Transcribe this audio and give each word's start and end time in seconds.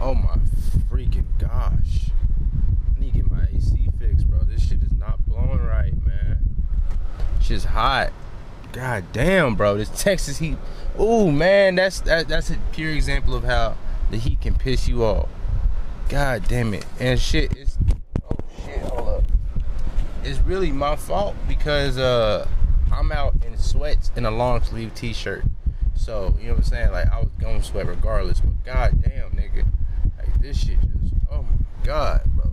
Oh 0.00 0.14
my 0.14 0.36
freaking 0.90 1.26
gosh. 1.38 2.10
I 2.96 3.00
need 3.00 3.12
to 3.14 3.18
get 3.18 3.30
my 3.30 3.46
AC 3.52 3.88
fixed, 3.98 4.28
bro. 4.28 4.40
This 4.40 4.68
shit 4.68 4.82
is 4.82 4.92
not 4.92 5.26
blowing 5.26 5.60
right, 5.60 5.92
man. 6.04 6.38
Shit's 7.40 7.64
hot. 7.64 8.12
God 8.72 9.04
damn, 9.12 9.56
bro. 9.56 9.76
This 9.76 9.88
Texas 10.00 10.38
heat. 10.38 10.56
Ooh, 11.00 11.32
man, 11.32 11.74
that's 11.74 12.00
that, 12.02 12.28
that's 12.28 12.50
a 12.50 12.58
pure 12.72 12.92
example 12.92 13.34
of 13.34 13.42
how 13.42 13.76
the 14.10 14.18
heat 14.18 14.40
can 14.40 14.54
piss 14.54 14.86
you 14.86 15.04
off. 15.04 15.28
God 16.08 16.46
damn 16.46 16.74
it. 16.74 16.86
And 17.00 17.18
shit, 17.18 17.56
it's 17.56 17.76
oh 18.30 18.36
shit, 18.64 18.78
hold 18.78 19.08
up. 19.08 19.24
It's 20.22 20.38
really 20.40 20.70
my 20.70 20.94
fault 20.94 21.34
because 21.48 21.98
uh 21.98 22.46
I'm 22.92 23.10
out 23.10 23.34
in 23.44 23.56
sweats 23.58 24.12
in 24.14 24.24
a 24.26 24.30
long 24.30 24.62
sleeve 24.62 24.94
t-shirt. 24.94 25.44
So, 25.94 26.36
you 26.38 26.44
know 26.44 26.54
what 26.54 26.58
I'm 26.58 26.64
saying? 26.64 26.92
Like 26.92 27.12
I 27.12 27.18
was 27.18 27.30
gonna 27.40 27.62
sweat 27.62 27.86
regardless, 27.86 28.40
but 28.40 28.64
god 28.64 29.02
damn 29.02 29.30
nigga. 29.32 29.66
This 30.40 30.56
shit 30.64 30.78
just 30.80 31.14
oh 31.30 31.42
my 31.42 31.84
god, 31.84 32.22
bro. 32.34 32.52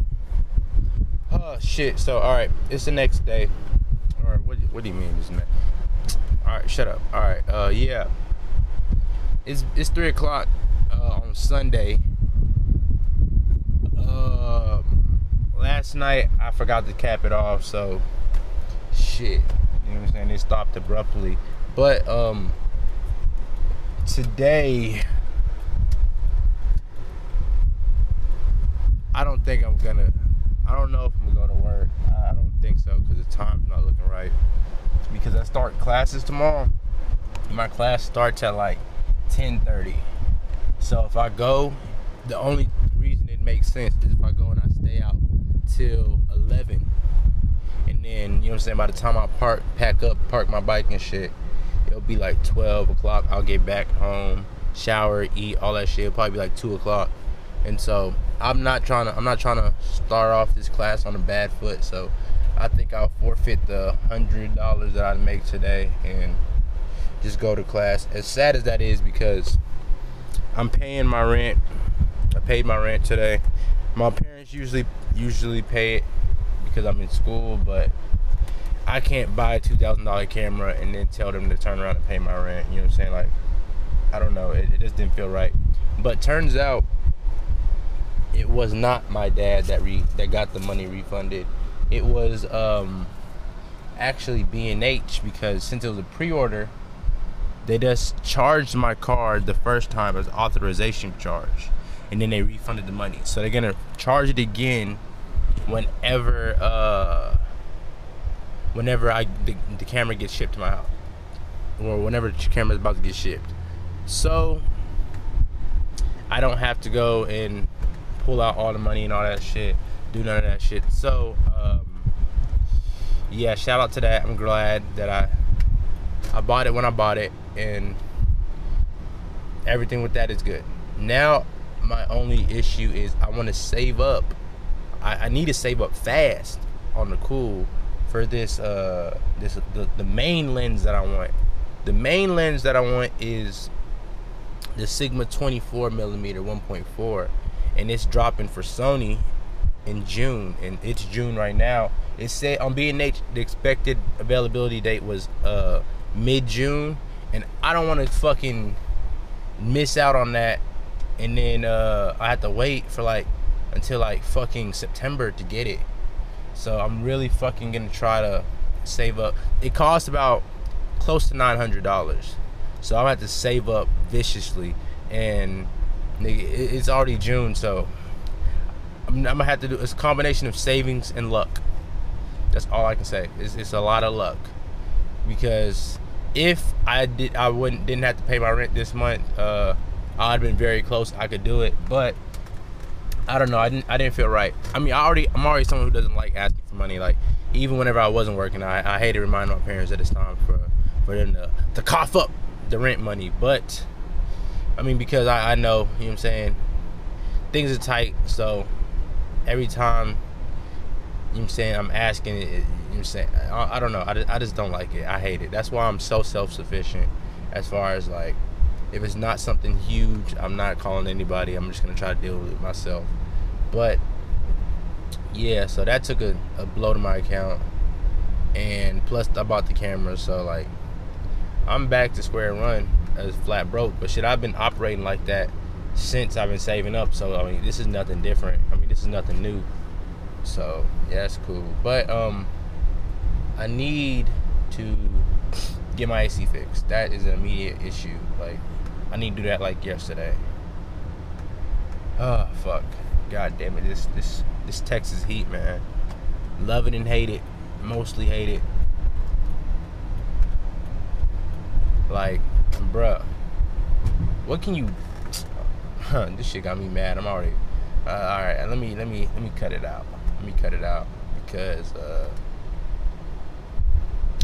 Oh 1.31 1.57
shit. 1.59 1.99
So 1.99 2.17
alright, 2.17 2.51
it's 2.69 2.85
the 2.85 2.91
next 2.91 3.25
day. 3.25 3.47
Alright, 4.23 4.41
what 4.41 4.57
what 4.71 4.83
do 4.83 4.89
you 4.89 4.95
mean 4.95 5.15
this 5.17 5.29
man? 5.29 5.45
Alright, 6.45 6.69
shut 6.69 6.87
up. 6.87 7.01
Alright, 7.13 7.47
uh 7.47 7.69
yeah. 7.73 8.07
It's 9.45 9.63
it's 9.75 9.89
three 9.89 10.09
o'clock 10.09 10.47
uh, 10.91 11.19
on 11.23 11.35
Sunday. 11.35 11.99
Uh, 13.97 14.81
last 15.55 15.93
night 15.93 16.29
I 16.41 16.49
forgot 16.51 16.87
to 16.87 16.93
cap 16.93 17.23
it 17.23 17.31
off, 17.31 17.63
so 17.63 18.01
shit. 18.93 19.41
You 19.87 19.93
know 19.93 19.99
what 19.99 20.07
I'm 20.07 20.11
saying? 20.11 20.31
It 20.31 20.39
stopped 20.39 20.75
abruptly. 20.75 21.37
But 21.75 22.07
um 22.07 22.51
today 24.07 25.03
I 29.13 29.23
don't 29.23 29.34
think 29.45 29.63
I'm 29.63 29.77
gonna 29.77 30.11
I 30.67 30.75
don't 30.75 30.91
know 30.91 31.05
if 31.05 31.13
I'm 31.21 31.33
gonna 31.33 31.47
go 31.47 31.53
to 31.53 31.61
work. 31.61 31.89
I 32.07 32.33
don't 32.33 32.51
think 32.61 32.79
so 32.79 32.97
because 32.99 33.23
the 33.23 33.31
time's 33.31 33.67
not 33.67 33.85
looking 33.85 34.07
right. 34.09 34.31
Because 35.13 35.35
I 35.35 35.43
start 35.43 35.77
classes 35.79 36.23
tomorrow. 36.23 36.67
My 37.51 37.67
class 37.67 38.03
starts 38.03 38.41
at 38.41 38.55
like 38.55 38.79
10:30. 39.29 39.93
So 40.79 41.05
if 41.05 41.15
I 41.15 41.29
go, 41.29 41.73
the 42.27 42.37
only 42.37 42.69
reason 42.97 43.29
it 43.29 43.39
makes 43.39 43.71
sense 43.71 43.93
is 44.03 44.13
if 44.13 44.23
I 44.23 44.31
go 44.31 44.49
and 44.49 44.59
I 44.59 44.67
stay 44.69 44.99
out 44.99 45.15
till 45.77 46.19
11. 46.33 46.89
And 47.87 48.03
then, 48.03 48.41
you 48.41 48.41
know 48.41 48.47
what 48.47 48.53
I'm 48.53 48.59
saying, 48.59 48.77
by 48.77 48.87
the 48.87 48.93
time 48.93 49.15
I 49.15 49.27
park, 49.27 49.61
pack 49.77 50.01
up, 50.01 50.17
park 50.29 50.49
my 50.49 50.59
bike 50.59 50.89
and 50.89 50.99
shit, 50.99 51.31
it'll 51.85 52.01
be 52.01 52.15
like 52.15 52.43
12 52.43 52.89
o'clock. 52.89 53.25
I'll 53.29 53.43
get 53.43 53.63
back 53.63 53.87
home, 53.93 54.47
shower, 54.73 55.27
eat, 55.35 55.57
all 55.57 55.73
that 55.73 55.87
shit. 55.87 56.05
It'll 56.05 56.15
probably 56.15 56.31
be 56.31 56.39
like 56.39 56.55
2 56.55 56.73
o'clock. 56.73 57.11
And 57.63 57.79
so 57.79 58.15
I'm 58.39 58.63
not 58.63 58.85
trying 58.85 59.05
to 59.05 59.15
I'm 59.15 59.23
not 59.23 59.39
trying 59.39 59.57
to 59.57 59.73
start 59.81 60.31
off 60.31 60.55
this 60.55 60.69
class 60.69 61.05
on 61.05 61.15
a 61.15 61.19
bad 61.19 61.51
foot. 61.53 61.83
So 61.83 62.11
I 62.57 62.67
think 62.67 62.93
I'll 62.93 63.11
forfeit 63.21 63.65
the 63.67 63.93
hundred 64.07 64.55
dollars 64.55 64.93
that 64.93 65.05
I 65.05 65.13
make 65.15 65.45
today 65.45 65.91
and 66.03 66.35
just 67.21 67.39
go 67.39 67.55
to 67.55 67.63
class. 67.63 68.07
As 68.13 68.25
sad 68.25 68.55
as 68.55 68.63
that 68.63 68.81
is 68.81 69.01
because 69.01 69.57
I'm 70.55 70.69
paying 70.69 71.07
my 71.07 71.23
rent. 71.23 71.59
I 72.35 72.39
paid 72.39 72.65
my 72.65 72.77
rent 72.77 73.05
today. 73.05 73.41
My 73.95 74.09
parents 74.09 74.53
usually 74.53 74.85
usually 75.15 75.61
pay 75.61 75.95
it 75.95 76.03
because 76.65 76.85
I'm 76.85 76.99
in 77.01 77.09
school, 77.09 77.57
but 77.57 77.89
I 78.85 78.99
can't 78.99 79.35
buy 79.35 79.55
a 79.55 79.59
two 79.59 79.75
thousand 79.75 80.03
dollar 80.03 80.25
camera 80.25 80.75
and 80.79 80.93
then 80.93 81.07
tell 81.07 81.31
them 81.31 81.49
to 81.49 81.57
turn 81.57 81.79
around 81.79 81.97
and 81.97 82.07
pay 82.07 82.19
my 82.19 82.35
rent. 82.35 82.67
You 82.69 82.77
know 82.77 82.81
what 82.83 82.91
I'm 82.91 82.97
saying? 82.97 83.11
Like, 83.11 83.29
I 84.11 84.19
don't 84.19 84.33
know. 84.33 84.51
It, 84.51 84.69
it 84.73 84.79
just 84.81 84.95
didn't 84.95 85.13
feel 85.15 85.29
right. 85.29 85.53
But 85.97 86.21
turns 86.21 86.55
out 86.55 86.83
it 88.35 88.49
was 88.49 88.73
not 88.73 89.09
my 89.09 89.29
dad 89.29 89.65
that 89.65 89.81
re 89.81 90.03
that 90.17 90.31
got 90.31 90.53
the 90.53 90.59
money 90.59 90.85
refunded. 90.85 91.47
It 91.89 92.05
was 92.05 92.45
um 92.51 93.07
actually 93.97 94.43
B&H 94.43 95.21
because 95.23 95.63
since 95.63 95.83
it 95.83 95.89
was 95.89 95.97
a 95.97 96.03
pre-order, 96.03 96.69
they 97.65 97.77
just 97.77 98.21
charged 98.23 98.75
my 98.75 98.93
card 98.93 99.45
the 99.45 99.53
first 99.53 99.89
time 99.89 100.17
as 100.17 100.27
authorization 100.29 101.13
charge, 101.17 101.69
and 102.11 102.21
then 102.21 102.29
they 102.29 102.41
refunded 102.41 102.87
the 102.87 102.91
money. 102.91 103.19
So 103.23 103.41
they're 103.41 103.49
gonna 103.49 103.75
charge 103.97 104.29
it 104.29 104.39
again 104.39 104.97
whenever 105.65 106.55
uh 106.59 107.37
whenever 108.73 109.11
I 109.11 109.27
the, 109.45 109.55
the 109.77 109.85
camera 109.85 110.15
gets 110.15 110.33
shipped 110.33 110.53
to 110.53 110.59
my 110.59 110.71
house, 110.71 110.89
or 111.81 111.97
whenever 111.97 112.29
the 112.29 112.49
camera 112.49 112.75
is 112.75 112.81
about 112.81 112.97
to 112.97 113.01
get 113.01 113.15
shipped. 113.15 113.51
So 114.05 114.61
I 116.29 116.39
don't 116.41 116.57
have 116.57 116.81
to 116.81 116.89
go 116.89 117.25
and 117.25 117.67
pull 118.25 118.41
out 118.41 118.57
all 118.57 118.73
the 118.73 118.79
money 118.79 119.03
and 119.03 119.13
all 119.13 119.23
that 119.23 119.41
shit, 119.41 119.75
do 120.11 120.23
none 120.23 120.37
of 120.37 120.43
that 120.43 120.61
shit. 120.61 120.83
So 120.91 121.37
um, 121.55 121.81
yeah, 123.31 123.55
shout 123.55 123.79
out 123.79 123.91
to 123.93 124.01
that. 124.01 124.23
I'm 124.25 124.35
glad 124.35 124.83
that 124.95 125.09
I 125.09 125.29
I 126.33 126.41
bought 126.41 126.67
it 126.67 126.73
when 126.73 126.83
I 126.83 126.89
bought 126.89 127.17
it, 127.17 127.31
and 127.55 127.95
everything 129.65 130.03
with 130.03 130.13
that 130.13 130.29
is 130.29 130.41
good. 130.41 130.63
Now, 130.97 131.45
my 131.83 132.05
only 132.07 132.43
issue 132.49 132.89
is 132.91 133.15
I 133.21 133.29
want 133.29 133.47
to 133.47 133.53
save 133.53 133.99
up. 133.99 134.23
I, 135.01 135.25
I, 135.25 135.29
need 135.29 135.45
to 135.45 135.53
save 135.53 135.81
up 135.81 135.95
fast 135.95 136.59
on 136.95 137.11
the 137.11 137.17
cool 137.17 137.67
for 138.09 138.25
this 138.25 138.59
uh 138.59 139.19
this 139.39 139.59
the, 139.73 139.87
the 139.97 140.03
main 140.03 140.53
lens 140.53 140.83
that 140.83 140.95
I 140.95 141.01
want. 141.01 141.31
The 141.85 141.93
main 141.93 142.35
lens 142.35 142.63
that 142.63 142.75
I 142.75 142.79
want 142.79 143.11
is 143.19 143.69
the 144.75 144.87
Sigma 144.87 145.25
24 145.25 145.91
millimeter 145.91 146.41
1.4, 146.41 147.29
and 147.75 147.91
it's 147.91 148.05
dropping 148.05 148.47
for 148.47 148.61
Sony 148.61 149.19
in 149.85 150.05
June, 150.05 150.55
and 150.61 150.77
it's 150.83 151.05
June 151.05 151.35
right 151.35 151.55
now. 151.55 151.91
It 152.17 152.29
said 152.29 152.59
on 152.59 152.73
B&H 152.73 153.21
the 153.33 153.41
expected 153.41 153.97
availability 154.19 154.81
date 154.81 155.03
was 155.03 155.27
uh 155.43 155.81
mid 156.15 156.47
June, 156.47 156.97
and 157.33 157.45
I 157.61 157.73
don't 157.73 157.87
want 157.87 157.99
to 157.99 158.07
fucking 158.07 158.75
miss 159.59 159.97
out 159.97 160.15
on 160.15 160.31
that, 160.33 160.59
and 161.19 161.37
then 161.37 161.65
uh, 161.65 162.15
I 162.19 162.29
have 162.29 162.41
to 162.41 162.49
wait 162.49 162.89
for 162.89 163.03
like 163.03 163.27
until 163.71 163.99
like 163.99 164.23
fucking 164.23 164.73
September 164.73 165.31
to 165.31 165.43
get 165.43 165.67
it. 165.67 165.79
So 166.53 166.79
I'm 166.79 167.03
really 167.03 167.27
fucking 167.27 167.73
gonna 167.73 167.89
try 167.89 168.21
to 168.21 168.43
save 168.83 169.19
up. 169.19 169.35
It 169.61 169.73
costs 169.73 170.07
about 170.07 170.43
close 170.99 171.27
to 171.29 171.35
nine 171.35 171.57
hundred 171.57 171.83
dollars, 171.83 172.35
so 172.81 172.95
I'm 172.95 173.01
gonna 173.01 173.09
have 173.11 173.19
to 173.19 173.27
save 173.27 173.67
up 173.67 173.87
viciously, 174.09 174.75
and 175.09 175.67
it's 176.21 176.89
already 176.89 177.17
June, 177.17 177.55
so 177.55 177.87
I'm, 179.07 179.17
I'm 179.17 179.23
gonna 179.23 179.45
have 179.45 179.61
to 179.61 179.67
do. 179.67 179.75
It's 179.75 179.93
a 179.93 179.95
combination 179.95 180.47
of 180.47 180.55
savings 180.55 181.11
and 181.15 181.31
luck. 181.31 181.61
That's 182.51 182.67
all 182.71 182.85
I 182.85 182.95
can 182.95 183.05
say. 183.05 183.29
It's, 183.39 183.55
it's 183.55 183.73
a 183.73 183.81
lot 183.81 184.03
of 184.03 184.13
luck 184.13 184.37
because 185.27 185.99
if 186.33 186.73
I 186.85 187.05
did, 187.05 187.35
I 187.35 187.49
wouldn't 187.49 187.85
didn't 187.85 188.03
have 188.03 188.17
to 188.17 188.23
pay 188.23 188.39
my 188.39 188.51
rent 188.51 188.73
this 188.73 188.93
month. 188.93 189.37
Uh, 189.37 189.75
I'd 190.17 190.41
been 190.41 190.55
very 190.55 190.81
close. 190.81 191.13
I 191.13 191.27
could 191.27 191.43
do 191.43 191.61
it, 191.61 191.73
but 191.89 192.15
I 193.27 193.39
don't 193.39 193.49
know. 193.49 193.57
I 193.57 193.69
didn't. 193.69 193.85
I 193.89 193.97
didn't 193.97 194.13
feel 194.13 194.27
right. 194.27 194.53
I 194.73 194.79
mean, 194.79 194.93
I 194.93 194.99
already. 194.99 195.27
I'm 195.33 195.45
already 195.45 195.65
someone 195.65 195.87
who 195.87 195.93
doesn't 195.93 196.15
like 196.15 196.35
asking 196.35 196.61
for 196.67 196.75
money. 196.75 196.99
Like 196.99 197.17
even 197.53 197.77
whenever 197.77 197.99
I 197.99 198.07
wasn't 198.07 198.37
working, 198.37 198.63
I, 198.63 198.95
I 198.95 198.99
hated 198.99 199.19
reminding 199.19 199.57
my 199.57 199.63
parents 199.63 199.91
that 199.91 199.99
it's 199.99 200.09
time 200.09 200.37
for 200.45 200.59
for 201.05 201.15
them 201.15 201.33
to, 201.33 201.51
to 201.75 201.81
cough 201.81 202.15
up 202.15 202.31
the 202.69 202.79
rent 202.79 203.01
money. 203.01 203.31
But 203.39 203.85
I 204.77 204.81
mean, 204.81 204.97
because 204.97 205.27
I, 205.27 205.51
I 205.51 205.55
know, 205.55 205.87
you 205.99 206.05
know 206.05 206.05
what 206.05 206.11
I'm 206.11 206.17
saying. 206.17 206.55
Things 207.51 207.71
are 207.71 207.79
tight, 207.79 208.15
so 208.25 208.67
every 209.47 209.67
time, 209.67 210.09
you 210.09 210.13
know 210.13 210.17
what 211.31 211.41
I'm 211.41 211.49
saying, 211.49 211.75
I'm 211.75 211.91
asking 211.91 212.37
it 212.41 212.63
you 212.95 213.01
know 213.01 213.07
what 213.07 213.15
I'm 213.15 213.27
saying? 213.27 213.51
I, 213.51 213.75
I 213.75 213.79
don't 213.81 213.91
know. 213.91 214.03
I 214.07 214.13
just, 214.13 214.29
I 214.29 214.39
just 214.39 214.55
don't 214.55 214.71
like 214.71 214.93
it. 214.93 215.05
I 215.05 215.19
hate 215.19 215.41
it. 215.41 215.51
That's 215.51 215.69
why 215.69 215.85
I'm 215.85 215.99
so 215.99 216.23
self 216.23 216.53
sufficient 216.53 217.09
as 217.51 217.67
far 217.67 217.93
as 217.93 218.07
like, 218.07 218.35
if 218.93 219.03
it's 219.03 219.15
not 219.15 219.41
something 219.41 219.77
huge, 219.79 220.33
I'm 220.39 220.55
not 220.55 220.79
calling 220.79 221.07
anybody. 221.07 221.55
I'm 221.55 221.69
just 221.69 221.83
going 221.83 221.93
to 221.93 221.99
try 221.99 222.13
to 222.13 222.21
deal 222.21 222.37
with 222.37 222.53
it 222.53 222.61
myself. 222.61 223.03
But 223.71 223.99
yeah, 225.33 225.67
so 225.67 225.83
that 225.83 226.05
took 226.05 226.21
a, 226.21 226.37
a 226.57 226.65
blow 226.65 226.93
to 226.93 226.99
my 226.99 227.17
account. 227.17 227.61
And 228.55 229.05
plus, 229.05 229.27
I 229.35 229.43
bought 229.43 229.67
the 229.67 229.73
camera. 229.73 230.15
So 230.15 230.41
like, 230.41 230.67
I'm 231.67 231.87
back 231.87 232.13
to 232.13 232.23
square 232.23 232.55
one 232.55 232.87
as 233.17 233.35
flat 233.37 233.71
broke. 233.71 233.93
But 233.99 234.09
shit, 234.09 234.23
I've 234.23 234.41
been 234.41 234.55
operating 234.55 235.03
like 235.03 235.25
that 235.25 235.49
since 235.95 236.37
I've 236.37 236.49
been 236.49 236.59
saving 236.59 236.95
up. 236.95 237.13
So 237.13 237.35
I 237.35 237.51
mean, 237.51 237.63
this 237.63 237.79
is 237.79 237.87
nothing 237.87 238.21
different. 238.21 238.61
I 238.71 238.75
mean, 238.75 238.89
this 238.89 239.01
is 239.01 239.07
nothing 239.07 239.41
new. 239.41 239.63
So 240.43 240.85
yeah, 241.09 241.15
that's 241.15 241.37
cool. 241.45 241.63
But 241.83 242.09
um, 242.09 242.47
I 243.57 243.67
need 243.67 244.27
to 244.71 244.95
get 245.95 246.09
my 246.09 246.23
AC 246.23 246.45
fixed. 246.45 246.87
That 246.89 247.13
is 247.13 247.25
an 247.25 247.33
immediate 247.33 247.81
issue. 247.81 248.17
Like, 248.39 248.59
I 249.11 249.17
need 249.17 249.35
to 249.35 249.41
do 249.41 249.47
that 249.49 249.61
like 249.61 249.83
yesterday. 249.83 250.35
Oh 252.19 252.47
fuck. 252.63 252.83
God 253.29 253.57
damn 253.57 253.77
it. 253.77 253.87
This 253.87 254.07
this 254.15 254.43
this 254.65 254.81
Texas 254.81 255.23
heat, 255.23 255.49
man. 255.49 255.81
Love 256.61 256.87
it 256.87 256.93
and 256.93 257.07
hate 257.07 257.29
it. 257.29 257.41
Mostly 257.81 258.25
hate 258.25 258.49
it. 258.49 258.61
Like, 262.09 262.39
bruh. 262.77 263.21
What 264.45 264.61
can 264.61 264.75
you 264.75 264.89
Huh, 266.01 266.29
this 266.37 266.47
shit 266.47 266.63
got 266.63 266.77
me 266.77 266.87
mad. 266.87 267.17
I'm 267.17 267.25
already. 267.25 267.53
Uh, 268.05 268.09
all 268.09 268.41
right, 268.43 268.65
let 268.67 268.77
me 268.77 268.95
let 268.95 269.07
me 269.07 269.27
let 269.33 269.41
me 269.41 269.51
cut 269.55 269.73
it 269.73 269.83
out. 269.83 270.05
Let 270.37 270.45
me 270.45 270.53
cut 270.61 270.73
it 270.73 270.83
out 270.83 271.07
because 271.45 271.93
uh, 271.95 272.29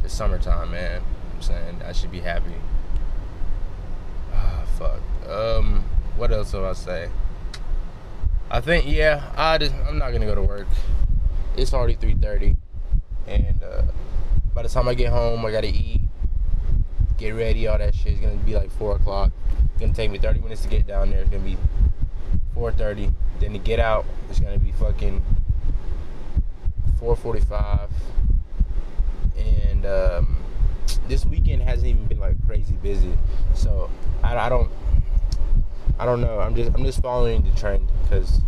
it's 0.04 0.13
summertime, 0.13 0.72
man. 0.72 1.04
I'm 1.36 1.42
saying 1.42 1.81
I 1.86 1.92
should 1.92 2.12
be 2.12 2.19
happy. 2.19 2.56
Ah, 4.33 4.63
fuck. 4.80 5.01
Um, 5.30 5.83
what 6.18 6.31
else 6.31 6.51
do 6.51 6.66
I 6.66 6.74
say? 6.74 7.10
I 8.50 8.60
think 8.60 8.86
yeah. 8.88 9.31
I 9.38 9.57
just, 9.57 9.74
I'm 9.88 9.98
not 9.98 10.12
gonna 10.12 10.25
go 10.25 10.36
to 10.36 10.42
work. 10.42 10.68
It's 11.56 11.74
already 11.74 11.95
3:30, 11.95 12.57
and 13.28 13.63
uh, 13.63 13.83
by 14.54 14.63
the 14.63 14.69
time 14.69 14.88
I 14.88 14.94
get 14.94 15.12
home, 15.12 15.45
I 15.45 15.51
gotta 15.51 15.68
eat, 15.68 16.00
get 17.21 17.35
ready, 17.35 17.68
all 17.68 17.77
that 17.77 17.94
shit. 17.94 18.13
It's 18.13 18.21
gonna 18.21 18.35
be 18.38 18.56
like 18.56 18.71
four 18.71 18.95
o'clock. 18.95 19.31
It's 19.71 19.79
gonna 19.79 19.94
take 19.94 20.09
me 20.09 20.18
30 20.18 20.39
minutes 20.39 20.63
to 20.63 20.68
get 20.68 20.88
down 20.88 21.12
there. 21.12 21.21
It's 21.21 21.29
gonna 21.29 21.44
be 21.44 21.57
4:30. 22.56 23.13
Then 23.39 23.53
to 23.53 23.59
get 23.59 23.79
out, 23.79 24.06
it's 24.29 24.39
gonna 24.39 24.57
be 24.57 24.71
fucking 24.71 25.23
4:45. 27.00 27.89
And 29.38 29.85
um, 29.85 30.38
this 31.07 31.23
weekend 31.25 31.62
hasn't 31.62 31.88
even 31.88 32.06
been 32.07 32.19
like 32.19 32.35
crazy 32.47 32.73
busy, 32.81 33.15
so 33.53 33.89
I, 34.23 34.35
I 34.35 34.50
don't, 34.50 34.71
I 36.00 36.06
don't 36.06 36.21
know. 36.21 36.39
I'm 36.39 36.56
just 36.56 36.71
I'm 36.73 36.83
just 36.83 37.01
following 37.01 37.44
the 37.44 37.51
trend 37.51 37.88
because 38.03 38.41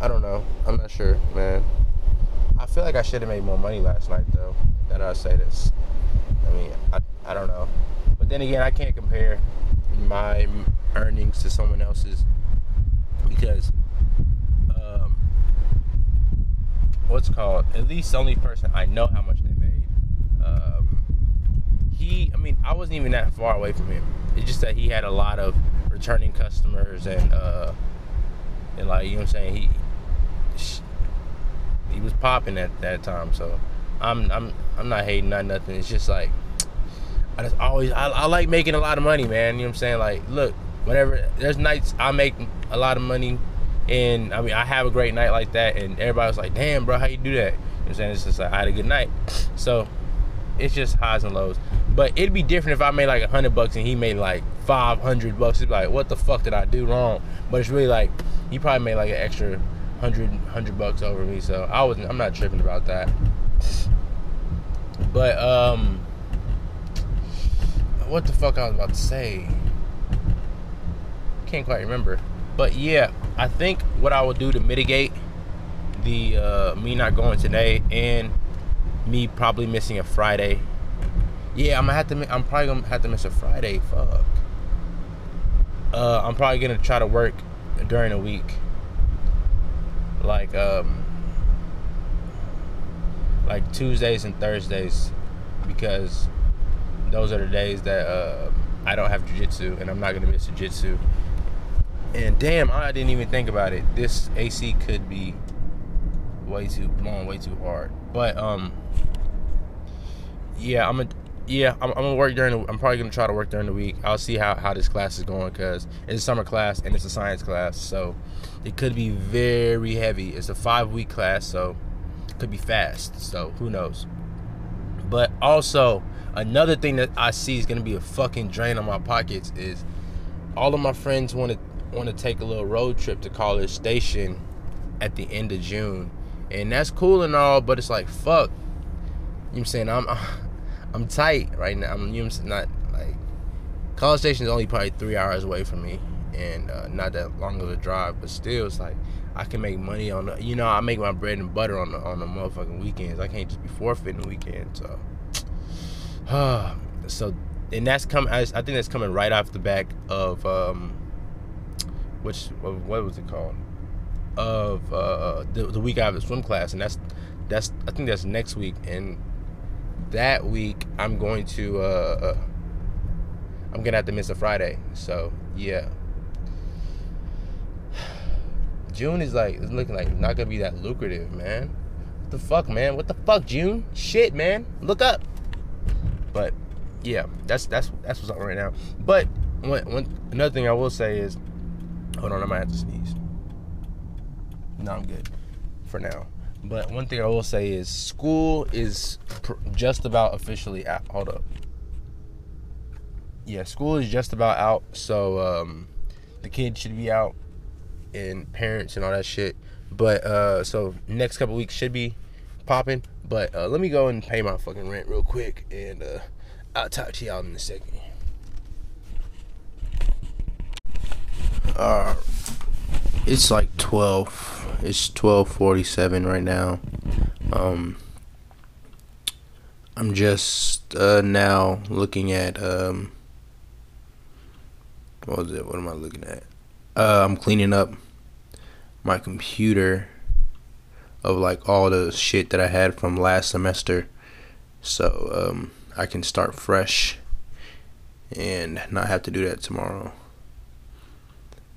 I 0.00 0.08
don't 0.08 0.22
know. 0.22 0.44
I'm 0.66 0.78
not 0.78 0.90
sure, 0.90 1.18
man. 1.34 1.62
I 2.58 2.64
feel 2.64 2.84
like 2.84 2.94
I 2.94 3.02
should 3.02 3.20
have 3.20 3.28
made 3.28 3.44
more 3.44 3.58
money 3.58 3.80
last 3.80 4.08
night 4.08 4.24
though. 4.32 4.56
That 4.88 5.02
I 5.02 5.12
say 5.12 5.36
this. 5.36 5.72
I 6.50 6.54
mean, 6.54 6.72
I, 6.92 6.98
I 7.24 7.34
don't 7.34 7.48
know. 7.48 7.68
But 8.18 8.28
then 8.28 8.42
again, 8.42 8.62
I 8.62 8.70
can't 8.70 8.94
compare 8.94 9.38
my 10.06 10.48
earnings 10.96 11.42
to 11.42 11.50
someone 11.50 11.80
else's 11.80 12.24
because 13.28 13.72
um, 14.74 15.16
what's 17.08 17.28
called 17.28 17.64
at 17.74 17.88
least 17.88 18.12
the 18.12 18.18
only 18.18 18.34
person 18.34 18.70
I 18.74 18.86
know 18.86 19.06
how 19.06 19.22
much 19.22 19.40
they 19.42 19.54
made. 19.54 19.84
Um, 20.44 21.02
he, 21.96 22.30
I 22.34 22.36
mean, 22.36 22.56
I 22.64 22.74
wasn't 22.74 22.96
even 22.96 23.12
that 23.12 23.32
far 23.34 23.54
away 23.54 23.72
from 23.72 23.88
him. 23.90 24.04
It's 24.36 24.46
just 24.46 24.60
that 24.62 24.76
he 24.76 24.88
had 24.88 25.04
a 25.04 25.10
lot 25.10 25.38
of 25.38 25.54
returning 25.90 26.32
customers 26.32 27.06
and 27.06 27.32
uh, 27.32 27.72
and 28.76 28.88
like 28.88 29.06
you 29.06 29.12
know 29.12 29.18
what 29.18 29.22
I'm 29.22 29.26
saying. 29.28 29.56
He 29.56 29.70
he 31.92 32.00
was 32.00 32.12
popping 32.14 32.58
at 32.58 32.80
that 32.80 33.02
time, 33.02 33.32
so 33.34 33.58
I'm 34.00 34.30
I'm 34.30 34.52
I'm 34.80 34.88
not 34.88 35.04
hating 35.04 35.32
on 35.32 35.48
nothing. 35.48 35.76
It's 35.76 35.88
just 35.88 36.08
like 36.08 36.30
I 37.38 37.44
just 37.44 37.58
always 37.58 37.92
I, 37.92 38.08
I 38.08 38.26
like 38.26 38.48
making 38.48 38.74
a 38.74 38.78
lot 38.78 38.98
of 38.98 39.04
money, 39.04 39.24
man. 39.24 39.54
You 39.54 39.60
know 39.60 39.68
what 39.68 39.74
I'm 39.74 39.74
saying? 39.76 39.98
Like, 39.98 40.22
look, 40.28 40.54
whenever 40.84 41.30
there's 41.38 41.58
nights 41.58 41.94
I 41.98 42.10
make 42.12 42.34
a 42.70 42.76
lot 42.76 42.96
of 42.96 43.02
money, 43.02 43.38
and 43.88 44.32
I 44.32 44.40
mean 44.40 44.54
I 44.54 44.64
have 44.64 44.86
a 44.86 44.90
great 44.90 45.14
night 45.14 45.30
like 45.30 45.52
that, 45.52 45.76
and 45.76 46.00
everybody's 46.00 46.38
like, 46.38 46.54
"Damn, 46.54 46.86
bro, 46.86 46.98
how 46.98 47.06
you 47.06 47.18
do 47.18 47.34
that?" 47.36 47.52
You 47.52 47.58
know 47.58 47.64
what 47.82 47.88
I'm 47.88 47.94
saying? 47.94 48.10
It's 48.12 48.24
just 48.24 48.38
like 48.38 48.52
I 48.52 48.58
had 48.58 48.68
a 48.68 48.72
good 48.72 48.86
night, 48.86 49.10
so 49.56 49.86
it's 50.58 50.74
just 50.74 50.96
highs 50.96 51.24
and 51.24 51.34
lows. 51.34 51.56
But 51.94 52.12
it'd 52.16 52.32
be 52.32 52.42
different 52.42 52.74
if 52.74 52.82
I 52.82 52.90
made 52.90 53.06
like 53.06 53.22
a 53.22 53.28
hundred 53.28 53.54
bucks 53.54 53.76
and 53.76 53.86
he 53.86 53.94
made 53.94 54.16
like 54.16 54.42
five 54.64 55.00
hundred 55.00 55.38
bucks. 55.38 55.58
It'd 55.58 55.68
be 55.68 55.74
like, 55.74 55.90
what 55.90 56.08
the 56.08 56.16
fuck 56.16 56.42
did 56.42 56.54
I 56.54 56.64
do 56.64 56.86
wrong? 56.86 57.22
But 57.50 57.60
it's 57.60 57.68
really 57.68 57.86
like 57.86 58.10
he 58.50 58.58
probably 58.58 58.84
made 58.84 58.94
like 58.94 59.10
an 59.10 59.16
extra 59.16 59.60
hundred 60.00 60.30
hundred 60.52 60.78
bucks 60.78 61.02
over 61.02 61.24
me, 61.24 61.40
so 61.40 61.68
I 61.70 61.82
was 61.82 61.98
I'm 61.98 62.16
not 62.16 62.34
tripping 62.34 62.60
about 62.60 62.86
that. 62.86 63.10
But 65.12 65.38
um, 65.38 65.98
what 68.06 68.26
the 68.26 68.32
fuck 68.32 68.58
I 68.58 68.66
was 68.66 68.74
about 68.74 68.90
to 68.90 68.94
say? 68.94 69.48
Can't 71.46 71.64
quite 71.64 71.80
remember. 71.80 72.18
But 72.56 72.76
yeah, 72.76 73.10
I 73.36 73.48
think 73.48 73.82
what 74.00 74.12
I 74.12 74.22
will 74.22 74.34
do 74.34 74.52
to 74.52 74.60
mitigate 74.60 75.12
the 76.04 76.36
uh, 76.36 76.74
me 76.76 76.94
not 76.94 77.14
going 77.14 77.38
today 77.38 77.82
and 77.90 78.32
me 79.06 79.26
probably 79.26 79.66
missing 79.66 79.98
a 79.98 80.04
Friday. 80.04 80.60
Yeah, 81.56 81.78
I'm 81.78 81.86
gonna 81.86 81.94
have 81.94 82.08
to. 82.08 82.32
I'm 82.32 82.44
probably 82.44 82.66
gonna 82.66 82.86
have 82.86 83.02
to 83.02 83.08
miss 83.08 83.24
a 83.24 83.30
Friday. 83.30 83.80
Fuck. 83.90 84.24
Uh, 85.92 86.20
I'm 86.22 86.36
probably 86.36 86.60
gonna 86.60 86.78
try 86.78 86.98
to 87.00 87.06
work 87.06 87.34
during 87.88 88.10
the 88.10 88.18
week 88.18 88.54
like 90.22 90.54
um 90.54 90.99
like 93.50 93.72
Tuesdays 93.72 94.24
and 94.24 94.38
Thursdays 94.38 95.10
because 95.66 96.28
those 97.10 97.32
are 97.32 97.38
the 97.38 97.48
days 97.48 97.82
that 97.82 98.06
uh, 98.06 98.48
I 98.86 98.94
don't 98.94 99.10
have 99.10 99.22
jujitsu 99.22 99.80
and 99.80 99.90
I'm 99.90 99.98
not 99.98 100.14
gonna 100.14 100.28
miss 100.28 100.46
jujitsu. 100.46 100.96
And 102.14 102.38
damn, 102.38 102.70
I 102.70 102.92
didn't 102.92 103.10
even 103.10 103.28
think 103.28 103.48
about 103.48 103.72
it. 103.72 103.82
This 103.96 104.30
AC 104.36 104.74
could 104.74 105.08
be 105.08 105.34
way 106.46 106.68
too 106.68 106.86
blowing 106.86 107.26
way 107.26 107.38
too 107.38 107.56
hard. 107.56 107.90
But 108.12 108.36
um, 108.36 108.72
yeah, 110.56 110.88
I'm 110.88 111.00
a 111.00 111.08
yeah, 111.48 111.74
I'm, 111.80 111.90
I'm, 111.90 111.94
gonna 111.96 112.14
work 112.14 112.36
during. 112.36 112.52
The, 112.52 112.70
I'm 112.70 112.78
probably 112.78 112.98
gonna 112.98 113.10
try 113.10 113.26
to 113.26 113.32
work 113.32 113.50
during 113.50 113.66
the 113.66 113.72
week. 113.72 113.96
I'll 114.04 114.16
see 114.16 114.36
how 114.36 114.54
how 114.54 114.74
this 114.74 114.88
class 114.88 115.18
is 115.18 115.24
going 115.24 115.50
because 115.50 115.88
it's 116.06 116.18
a 116.18 116.24
summer 116.24 116.44
class 116.44 116.82
and 116.84 116.94
it's 116.94 117.04
a 117.04 117.10
science 117.10 117.42
class, 117.42 117.76
so 117.76 118.14
it 118.64 118.76
could 118.76 118.94
be 118.94 119.08
very 119.08 119.96
heavy. 119.96 120.36
It's 120.36 120.48
a 120.48 120.54
five 120.54 120.92
week 120.92 121.08
class, 121.08 121.44
so 121.44 121.74
could 122.40 122.50
be 122.50 122.56
fast. 122.56 123.20
So 123.20 123.50
who 123.58 123.70
knows? 123.70 124.06
But 125.08 125.30
also 125.40 126.02
another 126.34 126.76
thing 126.76 126.96
that 126.96 127.10
I 127.16 127.30
see 127.30 127.58
is 127.58 127.66
gonna 127.66 127.82
be 127.82 127.94
a 127.94 128.00
fucking 128.00 128.48
drain 128.48 128.78
on 128.78 128.86
my 128.86 128.98
pockets 128.98 129.52
is 129.56 129.84
all 130.56 130.74
of 130.74 130.80
my 130.80 130.92
friends 130.92 131.34
want 131.34 131.52
to 131.52 131.58
want 131.96 132.08
to 132.08 132.12
take 132.12 132.40
a 132.40 132.44
little 132.44 132.66
road 132.66 132.98
trip 132.98 133.20
to 133.20 133.30
College 133.30 133.70
Station 133.70 134.40
at 135.00 135.16
the 135.16 135.30
end 135.32 135.52
of 135.52 135.60
June, 135.60 136.10
and 136.50 136.70
that's 136.72 136.90
cool 136.90 137.22
and 137.22 137.34
all, 137.34 137.60
but 137.60 137.78
it's 137.78 137.90
like 137.90 138.08
fuck. 138.08 138.50
You 138.50 138.56
know 138.56 139.50
what 139.50 139.58
I'm 139.58 139.64
saying 139.64 139.88
I'm 139.88 140.06
I'm 140.94 141.06
tight 141.06 141.56
right 141.56 141.76
now. 141.76 141.92
I'm 141.92 142.12
you 142.14 142.24
know, 142.24 142.30
I'm 142.40 142.48
not 142.48 142.68
like 142.92 143.14
College 143.96 144.20
Station 144.20 144.46
is 144.46 144.50
only 144.50 144.66
probably 144.66 144.90
three 144.90 145.16
hours 145.16 145.44
away 145.44 145.64
from 145.64 145.82
me 145.82 146.00
and 146.34 146.70
uh, 146.70 146.88
not 146.88 147.12
that 147.12 147.38
long 147.38 147.60
of 147.60 147.70
a 147.70 147.76
drive, 147.76 148.20
but 148.20 148.30
still, 148.30 148.66
it's 148.66 148.80
like 148.80 148.96
I 149.40 149.44
can 149.44 149.62
make 149.62 149.78
money 149.78 150.10
on 150.10 150.26
the, 150.26 150.36
you 150.42 150.54
know, 150.54 150.66
I 150.66 150.82
make 150.82 150.98
my 150.98 151.12
bread 151.12 151.38
and 151.38 151.54
butter 151.54 151.78
on 151.78 151.92
the 151.92 151.98
on 151.98 152.20
the 152.20 152.26
motherfucking 152.26 152.78
weekends. 152.78 153.18
I 153.18 153.26
can't 153.26 153.48
just 153.48 153.62
be 153.62 153.70
forfeiting 153.70 154.20
the 154.20 154.28
weekend. 154.28 154.76
So, 154.76 155.00
so 157.06 157.34
and 157.72 157.86
that's 157.86 158.04
coming. 158.04 158.30
I, 158.30 158.40
I, 158.40 158.44
think 158.44 158.66
that's 158.66 158.86
coming 158.86 159.10
right 159.14 159.32
off 159.32 159.50
the 159.50 159.58
back 159.58 159.86
of 160.10 160.44
um, 160.44 160.90
which 162.20 162.48
what 162.60 163.02
was 163.02 163.16
it 163.16 163.26
called? 163.28 163.54
Of 164.36 164.92
uh, 164.92 165.44
the, 165.54 165.68
the 165.68 165.80
week 165.80 165.98
I 165.98 166.04
have 166.04 166.16
a 166.16 166.20
swim 166.20 166.42
class, 166.42 166.74
and 166.74 166.82
that's 166.82 166.98
that's 167.48 167.72
I 167.88 167.92
think 167.92 168.10
that's 168.10 168.26
next 168.26 168.56
week, 168.56 168.74
and 168.86 169.18
that 170.10 170.44
week 170.44 170.84
I'm 170.98 171.16
going 171.16 171.46
to 171.46 171.80
uh, 171.80 172.34
uh 172.34 172.36
I'm 173.72 173.82
gonna 173.82 173.96
have 173.96 174.04
to 174.04 174.12
miss 174.12 174.28
a 174.28 174.34
Friday. 174.34 174.78
So 174.92 175.32
yeah. 175.56 175.88
June 178.90 179.22
is 179.22 179.34
like 179.34 179.56
it's 179.56 179.72
looking 179.72 179.94
like 179.94 180.14
not 180.16 180.36
gonna 180.36 180.48
be 180.48 180.58
that 180.58 180.82
lucrative, 180.82 181.32
man. 181.32 181.68
What 182.22 182.30
the 182.30 182.38
fuck, 182.38 182.68
man? 182.68 182.96
What 182.96 183.08
the 183.08 183.14
fuck, 183.14 183.46
June? 183.46 183.84
Shit, 183.94 184.34
man. 184.34 184.66
Look 184.80 185.02
up. 185.02 185.22
But 186.32 186.54
yeah, 187.02 187.26
that's 187.46 187.66
that's 187.66 187.90
that's 188.02 188.20
what's 188.20 188.30
up 188.30 188.38
right 188.38 188.56
now. 188.56 188.72
But 188.98 189.26
one, 189.62 189.84
one 189.90 190.18
another 190.32 190.52
thing 190.52 190.68
I 190.68 190.72
will 190.72 190.90
say 190.90 191.18
is, 191.18 191.36
hold 192.18 192.32
on, 192.32 192.42
I 192.42 192.46
might 192.46 192.58
have 192.58 192.68
to 192.68 192.76
sneeze. 192.76 193.14
No, 194.78 194.92
I'm 194.92 195.06
good 195.06 195.28
for 195.86 196.00
now. 196.00 196.26
But 196.62 196.90
one 196.90 197.06
thing 197.06 197.20
I 197.20 197.26
will 197.26 197.42
say 197.42 197.70
is, 197.70 197.88
school 197.88 198.66
is 198.72 199.18
pr- 199.42 199.54
just 199.74 200.04
about 200.04 200.34
officially 200.34 200.86
out. 200.86 201.06
Hold 201.08 201.30
up. 201.30 201.42
Yeah, 203.46 203.64
school 203.64 203.96
is 203.96 204.08
just 204.08 204.32
about 204.32 204.58
out, 204.58 204.84
so 204.92 205.38
um, 205.40 205.88
the 206.42 206.48
kids 206.48 206.80
should 206.80 206.96
be 206.96 207.10
out 207.10 207.34
and 208.14 208.52
parents 208.52 208.96
and 208.96 209.04
all 209.04 209.10
that 209.12 209.24
shit. 209.24 209.56
But 209.90 210.24
uh, 210.24 210.64
so 210.64 210.94
next 211.08 211.38
couple 211.38 211.54
weeks 211.56 211.74
should 211.74 211.92
be 211.92 212.14
popping. 212.66 213.02
But 213.28 213.54
uh, 213.54 213.68
let 213.68 213.80
me 213.80 213.88
go 213.88 214.08
and 214.08 214.22
pay 214.22 214.42
my 214.42 214.56
fucking 214.56 214.88
rent 214.88 215.08
real 215.08 215.22
quick, 215.22 215.66
and 215.70 216.02
uh, 216.02 216.18
I'll 216.74 216.88
talk 216.88 217.12
to 217.12 217.24
y'all 217.24 217.40
in 217.40 217.54
a 217.54 217.58
second. 217.58 218.00
Uh, 221.76 222.14
it's 223.26 223.50
like 223.50 223.76
twelve. 223.76 224.78
It's 224.82 225.08
twelve 225.08 225.48
forty-seven 225.48 226.26
right 226.26 226.42
now. 226.42 226.80
Um, 227.52 227.96
I'm 229.96 230.14
just 230.14 230.96
uh, 230.96 231.20
now 231.20 231.82
looking 231.88 232.32
at 232.32 232.62
um, 232.62 233.12
what 235.24 235.38
was 235.38 235.52
it? 235.52 235.66
What 235.66 235.76
am 235.76 235.88
I 235.88 235.92
looking 235.92 236.24
at? 236.24 236.42
Uh, 236.96 237.24
I'm 237.24 237.36
cleaning 237.36 237.72
up 237.72 237.94
my 239.02 239.18
computer 239.18 240.08
of 241.22 241.36
like 241.36 241.68
all 241.68 241.90
the 241.90 242.10
shit 242.10 242.50
that 242.50 242.60
I 242.60 242.66
had 242.66 242.94
from 242.94 243.16
last 243.16 243.50
semester 243.50 244.08
so 244.82 245.30
um, 245.50 245.70
I 245.96 246.06
can 246.06 246.22
start 246.22 246.54
fresh 246.54 247.18
and 248.36 248.80
not 248.90 249.08
have 249.08 249.22
to 249.22 249.30
do 249.30 249.46
that 249.48 249.60
tomorrow. 249.60 250.12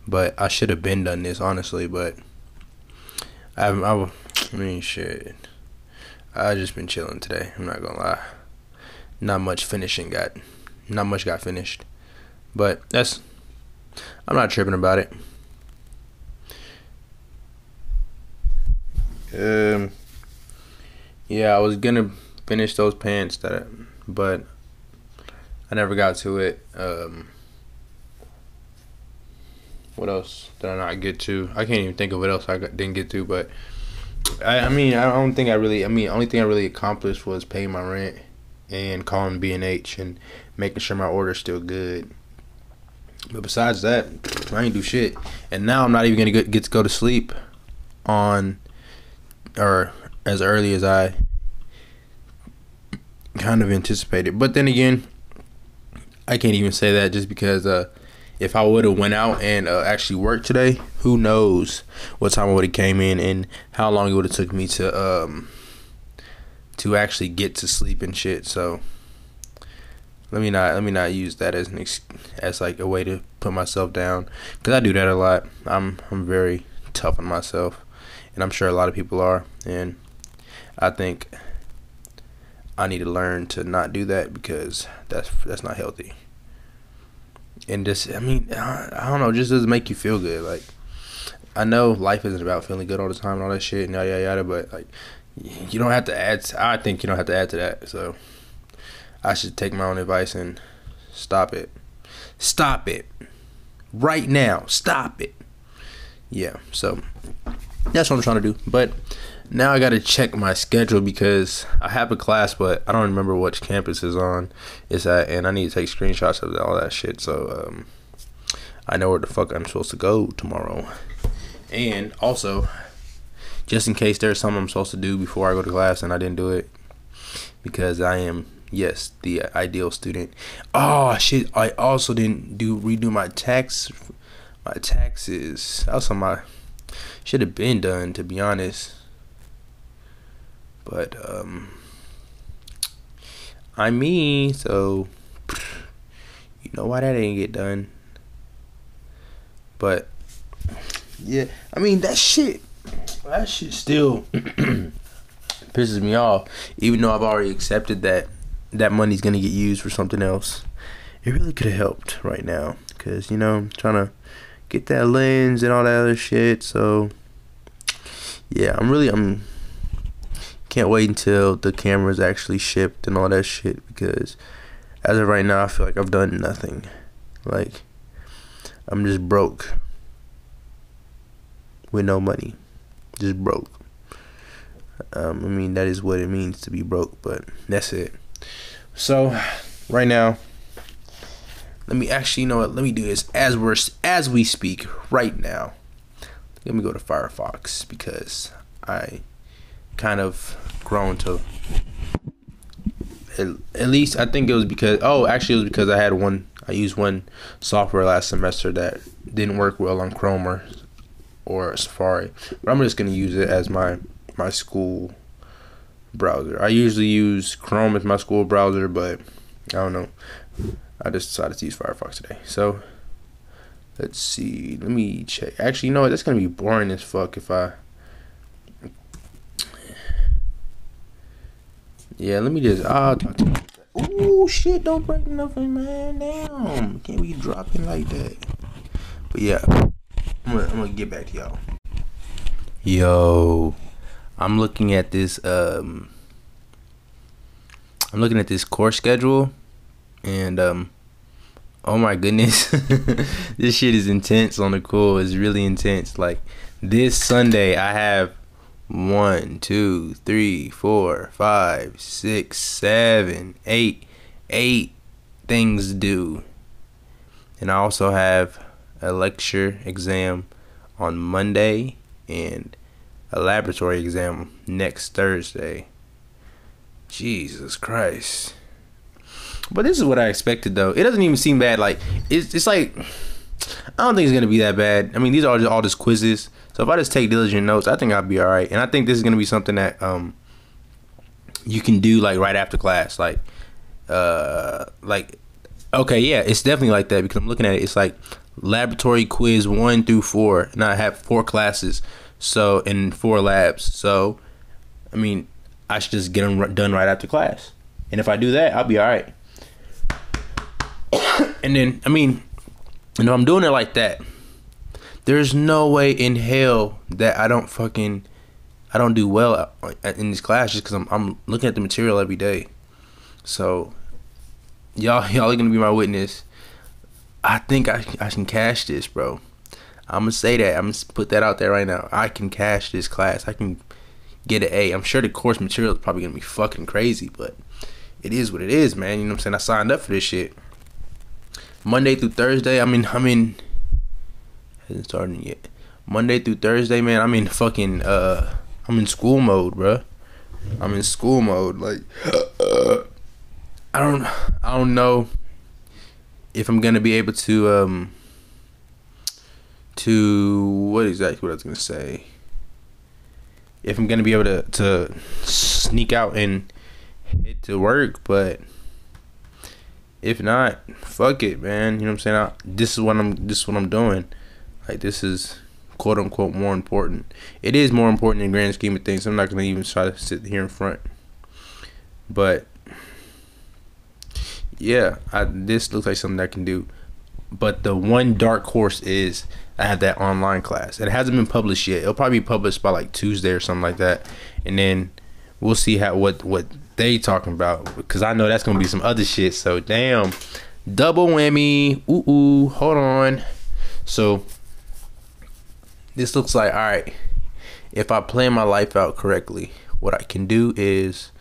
But 0.07 0.39
I 0.39 0.47
should 0.47 0.69
have 0.69 0.81
been 0.81 1.03
done 1.03 1.23
this 1.23 1.39
honestly, 1.39 1.87
but 1.87 2.15
I 3.55 3.67
I, 3.67 4.03
I 4.03 4.55
mean 4.55 4.81
shit. 4.81 5.35
I 6.35 6.55
just 6.55 6.75
been 6.75 6.87
chilling 6.87 7.19
today. 7.19 7.53
I'm 7.57 7.65
not 7.65 7.81
gonna 7.81 7.99
lie. 7.99 8.23
Not 9.21 9.41
much 9.41 9.65
finishing 9.65 10.09
got, 10.09 10.31
not 10.89 11.05
much 11.05 11.25
got 11.25 11.41
finished, 11.41 11.85
but 12.55 12.87
that's. 12.89 13.21
I'm 14.27 14.35
not 14.35 14.49
tripping 14.49 14.73
about 14.73 14.99
it. 14.99 15.11
Um. 19.33 19.91
Yeah, 21.27 21.55
I 21.55 21.59
was 21.59 21.77
gonna 21.77 22.11
finish 22.45 22.75
those 22.75 22.93
pants 22.93 23.37
that, 23.37 23.53
I, 23.53 23.65
but 24.07 24.45
I 25.71 25.75
never 25.75 25.95
got 25.95 26.15
to 26.17 26.37
it. 26.37 26.65
Um. 26.75 27.29
What 29.95 30.09
else 30.09 30.49
did 30.59 30.69
I 30.69 30.75
not 30.75 30.99
get 31.01 31.19
to? 31.21 31.49
I 31.55 31.65
can't 31.65 31.79
even 31.79 31.95
think 31.95 32.13
of 32.13 32.19
what 32.19 32.29
else 32.29 32.49
I 32.49 32.57
didn't 32.57 32.93
get 32.93 33.09
to, 33.11 33.23
but 33.25 33.49
I, 34.43 34.59
I 34.59 34.69
mean, 34.69 34.95
I 34.95 35.11
don't 35.11 35.33
think 35.35 35.49
I 35.49 35.53
really. 35.53 35.85
I 35.85 35.87
mean, 35.87 36.09
only 36.09 36.25
thing 36.25 36.39
I 36.39 36.43
really 36.43 36.65
accomplished 36.65 37.25
was 37.25 37.45
paying 37.45 37.71
my 37.71 37.81
rent 37.81 38.17
and 38.69 39.05
calling 39.05 39.39
B 39.39 39.53
and 39.53 39.63
H 39.63 39.99
and 39.99 40.19
making 40.57 40.79
sure 40.79 40.97
my 40.97 41.05
order's 41.05 41.39
still 41.39 41.59
good. 41.59 42.11
But 43.31 43.41
besides 43.41 43.81
that, 43.81 44.07
I 44.51 44.63
ain't 44.63 44.73
do 44.73 44.81
shit. 44.81 45.15
And 45.51 45.65
now 45.65 45.85
I'm 45.85 45.91
not 45.91 46.05
even 46.05 46.17
gonna 46.19 46.43
get 46.43 46.63
to 46.63 46.69
go 46.69 46.83
to 46.83 46.89
sleep 46.89 47.31
on 48.05 48.59
or 49.57 49.91
as 50.25 50.41
early 50.41 50.73
as 50.73 50.83
I 50.83 51.15
kind 53.37 53.61
of 53.63 53.71
anticipated. 53.71 54.37
But 54.37 54.53
then 54.53 54.67
again, 54.67 55.07
I 56.27 56.37
can't 56.37 56.53
even 56.53 56.71
say 56.71 56.93
that 56.93 57.11
just 57.11 57.27
because 57.27 57.65
uh, 57.65 57.89
if 58.39 58.55
I 58.55 58.63
would 58.63 58.85
have 58.85 58.97
went 58.97 59.13
out 59.13 59.41
and 59.41 59.67
uh, 59.67 59.81
actually 59.81 60.17
worked 60.17 60.45
today, 60.45 60.79
who 60.99 61.17
knows 61.17 61.83
what 62.19 62.33
time 62.33 62.49
I 62.49 62.53
would 62.53 62.63
have 62.65 62.73
came 62.73 62.99
in 62.99 63.19
and 63.19 63.47
how 63.71 63.89
long 63.89 64.11
it 64.11 64.13
would 64.13 64.25
have 64.25 64.33
took 64.33 64.53
me 64.53 64.67
to 64.67 64.97
um 64.97 65.49
to 66.77 66.95
actually 66.95 67.29
get 67.29 67.55
to 67.55 67.67
sleep 67.67 68.01
and 68.01 68.15
shit. 68.15 68.45
So 68.45 68.81
let 70.33 70.41
me 70.41 70.49
not 70.49 70.73
let 70.73 70.83
me 70.83 70.91
not 70.91 71.13
use 71.13 71.35
that 71.37 71.55
as 71.55 71.69
an 71.69 71.79
ex- 71.79 72.01
as 72.39 72.59
like 72.59 72.79
a 72.79 72.87
way 72.87 73.03
to 73.05 73.21
put 73.39 73.53
myself 73.53 73.93
down 73.93 74.27
because 74.59 74.73
I 74.73 74.79
do 74.79 74.91
that 74.93 75.07
a 75.07 75.15
lot. 75.15 75.47
I'm 75.65 75.99
I'm 76.11 76.25
very 76.25 76.65
tough 76.93 77.19
on 77.19 77.25
myself, 77.25 77.85
and 78.35 78.43
I'm 78.43 78.49
sure 78.49 78.67
a 78.67 78.73
lot 78.73 78.89
of 78.89 78.95
people 78.95 79.21
are, 79.21 79.45
and 79.65 79.95
I 80.77 80.89
think 80.89 81.29
I 82.77 82.87
need 82.87 82.99
to 82.99 83.09
learn 83.09 83.47
to 83.47 83.63
not 83.63 83.93
do 83.93 84.03
that 84.05 84.33
because 84.33 84.87
that's 85.07 85.29
that's 85.45 85.63
not 85.63 85.77
healthy 85.77 86.13
and 87.67 87.85
just 87.85 88.11
I 88.11 88.19
mean 88.19 88.51
I 88.53 89.07
don't 89.09 89.19
know, 89.19 89.31
just 89.31 89.51
doesn't 89.51 89.69
make 89.69 89.89
you 89.89 89.95
feel 89.95 90.19
good. 90.19 90.43
Like 90.43 90.63
I 91.55 91.63
know 91.63 91.91
life 91.91 92.25
isn't 92.25 92.41
about 92.41 92.65
feeling 92.65 92.87
good 92.87 92.99
all 92.99 93.07
the 93.07 93.13
time 93.13 93.33
and 93.33 93.43
all 93.43 93.49
that 93.49 93.61
shit 93.61 93.85
and 93.85 93.93
yada 93.93 94.09
yada 94.09 94.23
yada, 94.23 94.43
but 94.43 94.73
like 94.73 94.87
you 95.69 95.79
don't 95.79 95.91
have 95.91 96.05
to 96.05 96.17
add. 96.17 96.43
To, 96.45 96.63
I 96.63 96.77
think 96.77 97.03
you 97.03 97.07
don't 97.07 97.17
have 97.17 97.27
to 97.27 97.35
add 97.35 97.49
to 97.51 97.57
that. 97.57 97.89
So 97.89 98.15
I 99.23 99.33
should 99.33 99.55
take 99.55 99.73
my 99.73 99.85
own 99.85 99.97
advice 99.97 100.35
and 100.35 100.59
stop 101.11 101.53
it. 101.53 101.69
Stop 102.37 102.89
it 102.89 103.05
right 103.93 104.27
now. 104.27 104.65
Stop 104.67 105.21
it. 105.21 105.33
Yeah. 106.29 106.57
So 106.71 107.01
that's 107.91 108.09
what 108.09 108.17
I'm 108.17 108.21
trying 108.21 108.41
to 108.41 108.53
do. 108.53 108.59
But 108.67 108.91
now 109.49 109.71
I 109.71 109.79
got 109.79 109.89
to 109.89 109.99
check 109.99 110.35
my 110.35 110.53
schedule 110.53 110.99
because 110.99 111.65
I 111.79 111.89
have 111.89 112.11
a 112.11 112.15
class, 112.15 112.53
but 112.53 112.83
I 112.87 112.91
don't 112.91 113.03
remember 113.03 113.35
which 113.35 113.61
campus 113.61 114.03
is 114.03 114.15
on. 114.15 114.51
Is 114.89 115.05
at, 115.05 115.29
and 115.29 115.47
I 115.47 115.51
need 115.51 115.69
to 115.69 115.73
take 115.73 115.89
screenshots 115.89 116.41
of 116.41 116.55
all 116.57 116.75
that 116.79 116.91
shit. 116.91 117.21
So 117.21 117.65
um, 117.67 117.85
I 118.89 118.97
know 118.97 119.09
where 119.09 119.19
the 119.19 119.27
fuck 119.27 119.53
I'm 119.53 119.65
supposed 119.65 119.91
to 119.91 119.95
go 119.95 120.27
tomorrow. 120.27 120.87
And 121.71 122.13
also, 122.19 122.67
just 123.67 123.87
in 123.87 123.93
case 123.93 124.17
there's 124.17 124.39
something 124.39 124.57
I'm 124.57 124.69
supposed 124.69 124.91
to 124.91 124.97
do 124.97 125.17
before 125.17 125.49
I 125.49 125.53
go 125.53 125.61
to 125.61 125.69
class 125.69 126.03
and 126.03 126.11
I 126.11 126.17
didn't 126.17 126.35
do 126.35 126.49
it, 126.49 126.69
because 127.61 128.01
I 128.01 128.17
am 128.17 128.47
yes 128.73 129.11
the 129.21 129.43
ideal 129.55 129.91
student. 129.91 130.33
Oh 130.73 131.17
shit! 131.17 131.49
I 131.55 131.69
also 131.71 132.13
didn't 132.13 132.57
do 132.57 132.79
redo 132.79 133.11
my 133.11 133.27
tax, 133.27 133.91
my 134.65 134.73
taxes. 134.73 135.83
That 135.85 135.95
was 135.95 136.09
on 136.11 136.17
my 136.17 136.41
should 137.23 137.41
have 137.41 137.55
been 137.55 137.79
done 137.81 138.13
to 138.13 138.23
be 138.23 138.39
honest. 138.39 138.93
But 140.83 141.15
um 141.27 141.69
I 143.75 143.89
mean, 143.89 144.53
so 144.53 145.07
you 146.61 146.71
know 146.73 146.85
why 146.85 146.99
that 147.01 147.13
didn't 147.13 147.35
get 147.35 147.51
done. 147.51 147.89
But 149.79 150.07
yeah, 151.23 151.45
I 151.73 151.79
mean 151.79 152.01
that 152.01 152.17
shit 152.17 152.61
that 153.25 153.47
shit 153.47 153.73
still 153.73 154.21
pisses 155.73 156.01
me 156.01 156.15
off. 156.15 156.47
Even 156.77 157.01
though 157.01 157.13
I've 157.13 157.23
already 157.23 157.49
accepted 157.49 158.01
that 158.01 158.27
that 158.73 158.91
money's 158.91 159.21
gonna 159.21 159.39
get 159.39 159.51
used 159.51 159.81
for 159.81 159.89
something 159.89 160.21
else. 160.21 160.63
It 161.23 161.31
really 161.31 161.53
could 161.53 161.67
have 161.67 161.77
helped 161.77 162.23
right 162.23 162.43
now, 162.43 162.75
cause 162.97 163.31
you 163.31 163.37
know 163.37 163.57
I'm 163.57 163.69
trying 163.69 164.05
to 164.05 164.11
get 164.69 164.87
that 164.87 165.07
lens 165.07 165.63
and 165.63 165.71
all 165.71 165.83
that 165.83 166.01
other 166.01 166.15
shit. 166.15 166.63
So 166.63 167.09
yeah, 168.49 168.75
I'm 168.77 168.91
really 168.91 169.07
I'm 169.07 169.43
can't 170.69 170.89
wait 170.89 171.07
until 171.07 171.55
the 171.55 171.71
camera's 171.71 172.19
actually 172.19 172.57
shipped 172.57 173.05
and 173.05 173.15
all 173.15 173.29
that 173.29 173.43
shit 173.43 173.85
because 173.85 174.35
as 175.05 175.19
of 175.19 175.27
right 175.27 175.45
now 175.45 175.63
I 175.63 175.67
feel 175.67 175.85
like 175.85 175.97
I've 175.97 176.11
done 176.11 176.37
nothing. 176.37 176.85
Like 177.45 177.83
I'm 178.87 179.05
just 179.05 179.21
broke 179.29 179.73
with 181.91 182.05
no 182.05 182.19
money. 182.19 182.55
Just 183.19 183.43
broke. 183.43 183.69
Um, 185.13 185.45
I 185.45 185.47
mean 185.47 185.75
that 185.75 185.87
is 185.87 186.01
what 186.01 186.19
it 186.19 186.27
means 186.27 186.59
to 186.61 186.71
be 186.71 186.81
broke, 186.81 187.21
but 187.21 187.45
that's 187.69 187.93
it. 187.93 188.13
So 188.95 189.39
right 189.89 190.07
now 190.07 190.37
let 191.87 191.97
me 191.97 192.09
actually 192.09 192.41
you 192.41 192.47
know 192.47 192.57
what, 192.57 192.75
let 192.75 192.83
me 192.83 192.91
do 192.91 193.03
this 193.03 193.29
as 193.33 193.57
we're 193.57 193.75
as 194.03 194.29
we 194.29 194.43
speak 194.43 194.87
right 195.11 195.37
now. 195.37 195.73
Let 196.65 196.75
me 196.75 196.81
go 196.81 196.93
to 196.93 196.99
Firefox 196.99 197.87
because 197.87 198.51
I 198.87 199.21
kind 199.97 200.19
of 200.19 200.57
grown 200.83 201.17
to 201.17 201.41
at, 203.37 203.47
at 203.75 203.89
least 203.89 204.17
I 204.17 204.25
think 204.25 204.49
it 204.49 204.53
was 204.53 204.65
because 204.65 204.99
oh 205.01 205.27
actually 205.27 205.55
it 205.55 205.63
was 205.63 205.69
because 205.69 205.89
I 205.89 205.97
had 205.97 206.13
one 206.13 206.47
I 206.67 206.71
used 206.71 206.95
one 206.95 207.23
software 207.59 208.05
last 208.05 208.29
semester 208.29 208.71
that 208.71 209.01
didn't 209.33 209.57
work 209.57 209.79
well 209.79 209.99
on 209.99 210.11
Chrome 210.11 210.47
or 210.47 210.63
or 211.45 211.75
Safari. 211.75 212.31
But 212.63 212.71
I'm 212.71 212.79
just 212.79 212.95
gonna 212.95 213.11
use 213.11 213.35
it 213.35 213.49
as 213.49 213.69
my 213.69 213.97
my 214.37 214.49
school 214.49 215.13
browser. 216.13 216.61
I 216.61 216.67
usually 216.69 217.07
use 217.07 217.55
Chrome 217.55 217.95
as 217.95 218.03
my 218.03 218.17
school 218.17 218.45
browser, 218.45 218.87
but 218.87 219.19
I 219.69 219.77
don't 219.77 219.93
know. 219.93 220.09
I 221.01 221.09
just 221.09 221.29
decided 221.29 221.57
to 221.57 221.65
use 221.65 221.77
Firefox 221.77 222.15
today. 222.15 222.37
So 222.45 222.81
let's 223.99 224.19
see. 224.19 224.77
Let 224.81 224.91
me 224.91 225.23
check. 225.23 225.59
Actually, 225.59 225.87
you 225.87 225.93
know 225.93 226.01
what? 226.01 226.09
That's 226.09 226.23
gonna 226.23 226.37
be 226.37 226.47
boring 226.47 226.91
as 226.91 227.03
fuck 227.03 227.37
if 227.37 227.49
I 227.51 227.73
Yeah, 232.17 232.39
let 232.39 232.51
me 232.51 232.61
just. 232.61 232.85
I'll 232.85 233.17
talk 233.17 233.37
to 233.37 233.45
you. 233.45 234.47
Shit, 234.47 234.83
don't 234.83 235.05
break 235.05 235.27
nothing, 235.27 235.73
man. 235.73 236.19
Damn. 236.19 236.99
Can't 236.99 237.21
be 237.21 237.33
dropping 237.33 237.85
like 237.85 238.07
that. 238.09 238.37
But 239.31 239.41
yeah, 239.41 239.59
I'm 239.67 239.93
gonna, 240.45 240.63
I'm 240.63 240.77
gonna 240.77 240.89
get 240.89 241.09
back 241.09 241.27
to 241.27 241.33
y'all. 241.33 241.59
Yo, 242.83 243.75
I'm 244.37 244.59
looking 244.59 244.93
at 244.93 245.11
this. 245.11 245.43
Um, 245.43 246.09
I'm 248.11 248.19
looking 248.19 248.39
at 248.39 248.47
this 248.47 248.63
course 248.63 248.97
schedule, 248.97 249.51
and 250.23 250.59
um, 250.59 250.89
oh 251.85 251.97
my 251.97 252.15
goodness, 252.15 252.69
this 253.57 253.75
shit 253.75 253.95
is 253.95 254.07
intense 254.07 254.59
on 254.59 254.71
the 254.71 254.81
cool. 254.81 255.17
It's 255.17 255.35
really 255.35 255.65
intense. 255.65 256.17
Like 256.17 256.39
this 256.81 257.21
Sunday, 257.23 257.75
I 257.75 257.93
have 257.93 258.33
one, 258.87 259.59
two, 259.59 260.13
three, 260.25 260.69
four, 260.69 261.29
five, 261.33 261.99
six, 261.99 262.57
seven, 262.57 263.55
eight, 263.65 264.03
eight 264.49 264.93
things 265.47 265.93
due. 265.93 266.43
And 267.59 267.71
I 267.71 267.75
also 267.75 268.11
have 268.11 268.63
a 269.01 269.11
lecture 269.11 269.79
exam 269.85 270.45
on 270.99 271.17
Monday 271.17 271.95
and 272.27 272.75
a 273.33 273.41
laboratory 273.41 273.99
exam 273.99 274.51
next 274.67 275.13
Thursday. 275.13 275.87
Jesus 277.09 277.75
Christ. 277.75 278.53
But 279.71 279.85
this 279.85 279.97
is 279.97 280.03
what 280.03 280.19
I 280.19 280.27
expected 280.27 280.75
though. 280.75 280.91
It 280.91 281.03
doesn't 281.03 281.21
even 281.21 281.37
seem 281.37 281.59
bad. 281.59 281.79
Like 281.79 281.99
it's 282.29 282.53
it's 282.53 282.67
like 282.67 282.97
I 282.97 284.05
don't 284.05 284.15
think 284.15 284.27
it's 284.27 284.33
gonna 284.33 284.47
be 284.47 284.59
that 284.59 284.75
bad. 284.75 285.11
I 285.15 285.19
mean, 285.19 285.33
these 285.33 285.43
are 285.43 285.57
just 285.57 285.69
all 285.69 285.81
just 285.81 285.97
quizzes. 285.99 286.49
So 286.73 286.83
if 286.83 286.89
I 286.89 286.95
just 286.95 287.11
take 287.11 287.29
diligent 287.29 287.65
notes, 287.65 287.87
I 287.87 287.95
think 287.95 288.13
I'll 288.13 288.21
be 288.21 288.39
all 288.39 288.47
right. 288.47 288.69
And 288.71 288.79
I 288.79 288.85
think 288.85 289.07
this 289.07 289.17
is 289.17 289.23
gonna 289.23 289.37
be 289.37 289.45
something 289.45 289.75
that 289.75 290.01
um 290.01 290.33
you 291.65 291.81
can 291.81 291.99
do 291.99 292.19
like 292.19 292.37
right 292.37 292.55
after 292.55 292.77
class, 292.77 293.17
like 293.17 293.39
uh 294.09 294.85
like 295.01 295.39
okay, 295.93 296.19
yeah, 296.19 296.41
it's 296.41 296.61
definitely 296.61 296.91
like 296.91 297.09
that 297.09 297.21
because 297.21 297.37
I'm 297.37 297.47
looking 297.47 297.65
at 297.65 297.75
it. 297.75 297.83
It's 297.83 297.95
like 297.95 298.15
laboratory 298.57 299.25
quiz 299.25 299.67
one 299.67 300.03
through 300.03 300.23
four, 300.23 300.69
and 300.73 300.83
I 300.83 300.95
have 300.95 301.17
four 301.17 301.43
classes, 301.43 302.01
so 302.43 302.79
in 302.79 303.11
four 303.11 303.41
labs. 303.41 303.93
So, 303.93 304.39
I 305.11 305.15
mean, 305.15 305.47
I 305.89 305.99
should 305.99 306.11
just 306.11 306.33
get 306.33 306.41
them 306.41 306.73
done 306.73 306.91
right 306.91 307.07
after 307.07 307.27
class, 307.27 307.71
and 308.11 308.19
if 308.19 308.27
I 308.27 308.37
do 308.37 308.51
that, 308.51 308.75
I'll 308.75 308.83
be 308.83 308.97
all 308.97 309.07
right. 309.07 309.33
and 311.63 311.75
then, 311.75 312.01
I 312.05 312.09
mean, 312.09 312.43
and 313.19 313.27
if 313.27 313.33
I'm 313.33 313.45
doing 313.45 313.63
it 313.63 313.69
like 313.69 313.93
that, 313.93 314.21
there's 315.25 315.53
no 315.53 315.89
way 315.89 316.11
in 316.11 316.35
hell 316.35 316.99
that 317.09 317.37
I 317.37 317.47
don't 317.47 317.69
fucking 317.69 318.25
I 318.93 318.97
don't 318.97 319.13
do 319.13 319.27
well 319.27 319.71
in 320.03 320.31
these 320.31 320.41
classes 320.41 320.81
because 320.81 320.93
I'm 320.93 321.07
I'm 321.09 321.37
looking 321.47 321.67
at 321.67 321.75
the 321.75 321.81
material 321.81 322.19
every 322.19 322.35
day. 322.35 322.67
So 323.43 323.93
y'all 324.95 325.29
y'all 325.31 325.51
are 325.51 325.55
gonna 325.55 325.69
be 325.69 325.77
my 325.77 325.89
witness. 325.89 326.43
I 327.43 327.59
think 327.59 327.87
I 327.87 328.05
I 328.19 328.29
can 328.29 328.45
cash 328.45 328.85
this, 328.85 329.07
bro. 329.07 329.39
I'm 330.07 330.23
gonna 330.23 330.31
say 330.31 330.57
that. 330.57 330.77
I'm 330.77 330.91
gonna 330.91 331.05
put 331.13 331.29
that 331.29 331.43
out 331.43 331.57
there 331.57 331.71
right 331.71 331.87
now. 331.87 332.09
I 332.11 332.27
can 332.27 332.49
cash 332.49 332.91
this 332.91 333.07
class. 333.07 333.47
I 333.47 333.53
can 333.53 333.79
get 334.47 334.63
an 334.63 334.69
A. 334.71 334.91
I'm 334.91 335.03
sure 335.03 335.21
the 335.21 335.29
course 335.29 335.59
material 335.59 335.93
is 335.93 335.99
probably 335.99 336.23
gonna 336.23 336.33
be 336.33 336.41
fucking 336.41 336.85
crazy, 336.85 337.29
but 337.35 337.55
it 338.21 338.33
is 338.33 338.51
what 338.51 338.61
it 338.61 338.69
is, 338.69 338.95
man. 338.95 339.19
You 339.19 339.25
know 339.25 339.31
what 339.31 339.35
I'm 339.35 339.39
saying? 339.39 339.55
I 339.55 339.59
signed 339.59 339.91
up 339.91 340.01
for 340.01 340.11
this 340.11 340.23
shit. 340.23 340.53
Monday 341.83 342.15
through 342.15 342.31
Thursday. 342.31 342.81
I 342.81 342.85
mean, 342.85 343.05
I 343.07 343.19
mean, 343.19 343.55
hasn't 344.87 345.05
started 345.05 345.37
yet. 345.45 345.67
Monday 346.05 346.39
through 346.39 346.55
Thursday, 346.55 347.01
man. 347.01 347.21
I'm 347.21 347.33
in 347.33 347.47
fucking 347.47 348.01
uh, 348.01 348.55
I'm 348.87 348.99
in 348.99 349.07
school 349.07 349.39
mode, 349.39 349.75
bro. 349.75 350.01
I'm 350.79 350.93
in 350.93 351.03
school 351.03 351.41
mode. 351.41 351.77
Like, 351.77 352.01
uh, 352.59 353.03
I 353.93 353.99
don't, 353.99 354.25
I 354.63 354.77
don't 354.77 354.93
know 354.93 355.27
if 356.53 356.67
I'm 356.67 356.81
gonna 356.81 356.99
be 356.99 357.13
able 357.13 357.33
to 357.33 357.69
um 357.69 358.11
to 359.97 360.67
what 360.67 361.05
exactly 361.05 361.39
what 361.41 361.51
I 361.51 361.55
was 361.55 361.63
gonna 361.63 361.75
say. 361.75 362.25
If 363.83 363.97
I'm 363.97 364.07
gonna 364.07 364.23
be 364.23 364.33
able 364.33 364.45
to 364.45 364.63
to 364.63 365.13
sneak 365.43 366.13
out 366.13 366.35
and 366.35 366.71
hit 367.43 367.61
to 367.63 367.79
work, 367.79 368.23
but 368.23 368.59
if 370.21 370.41
not, 370.41 370.79
fuck 370.97 371.43
it, 371.43 371.61
man. 371.61 371.95
You 371.95 371.99
know 372.01 372.05
what 372.05 372.11
I'm 372.11 372.19
saying? 372.19 372.35
I, 372.35 372.51
this 372.63 372.93
is 372.93 373.01
what 373.01 373.17
I'm 373.17 373.35
this 373.47 373.59
is 373.59 373.67
what 373.67 373.77
I'm 373.77 373.89
doing. 373.89 374.25
Like 374.87 375.01
this 375.01 375.23
is 375.23 375.59
quote 375.97 376.17
unquote 376.17 376.53
more 376.53 376.73
important. 376.73 377.33
It 377.61 377.75
is 377.75 377.91
more 377.91 378.09
important 378.09 378.43
in 378.43 378.51
the 378.51 378.55
grand 378.57 378.73
scheme 378.73 378.95
of 378.95 379.03
things. 379.03 379.27
I'm 379.27 379.35
not 379.35 379.49
gonna 379.49 379.63
even 379.63 379.83
try 379.83 380.09
to 380.09 380.17
sit 380.17 380.45
here 380.45 380.63
in 380.63 380.69
front. 380.69 380.99
But 382.29 382.65
yeah, 384.79 385.17
I, 385.31 385.45
this 385.45 385.93
looks 385.93 386.07
like 386.07 386.17
something 386.17 386.39
I 386.39 386.47
can 386.47 386.65
do. 386.65 386.87
But 387.51 387.83
the 387.83 387.95
one 387.95 388.33
dark 388.35 388.65
horse 388.65 389.01
is 389.01 389.45
I 389.77 389.85
have 389.85 389.99
that 390.01 390.19
online 390.19 390.61
class. 390.61 390.99
It 390.99 391.09
hasn't 391.09 391.35
been 391.35 391.47
published 391.47 391.87
yet. 391.87 392.03
It'll 392.03 392.13
probably 392.13 392.39
be 392.39 392.45
published 392.45 392.81
by 392.81 392.91
like 392.91 393.11
Tuesday 393.11 393.51
or 393.51 393.59
something 393.59 393.81
like 393.81 393.97
that, 393.97 394.27
and 394.65 394.77
then 394.77 395.11
we'll 395.59 395.75
see 395.75 395.97
how 395.97 396.15
what 396.15 396.43
what 396.43 396.65
they 396.95 397.17
talking 397.17 397.53
about 397.53 397.95
because 397.95 398.21
I 398.21 398.33
know 398.33 398.47
that's 398.47 398.63
gonna 398.63 398.79
be 398.79 398.85
some 398.85 399.01
other 399.01 399.25
shit. 399.25 399.53
So 399.55 399.79
damn, 399.79 400.31
double 400.93 401.27
whammy. 401.27 402.01
Ooh 402.09 402.29
ooh, 402.29 402.69
hold 402.69 402.97
on. 402.97 403.41
So 404.05 404.45
this 406.15 406.35
looks 406.35 406.53
like 406.53 406.73
all 406.73 406.79
right. 406.79 407.13
If 407.91 408.11
I 408.11 408.21
plan 408.21 408.53
my 408.53 408.63
life 408.63 408.95
out 408.95 409.15
correctly, 409.15 409.71
what 409.99 410.13
I 410.13 410.23
can 410.23 410.45
do 410.45 410.73
is 410.75 411.31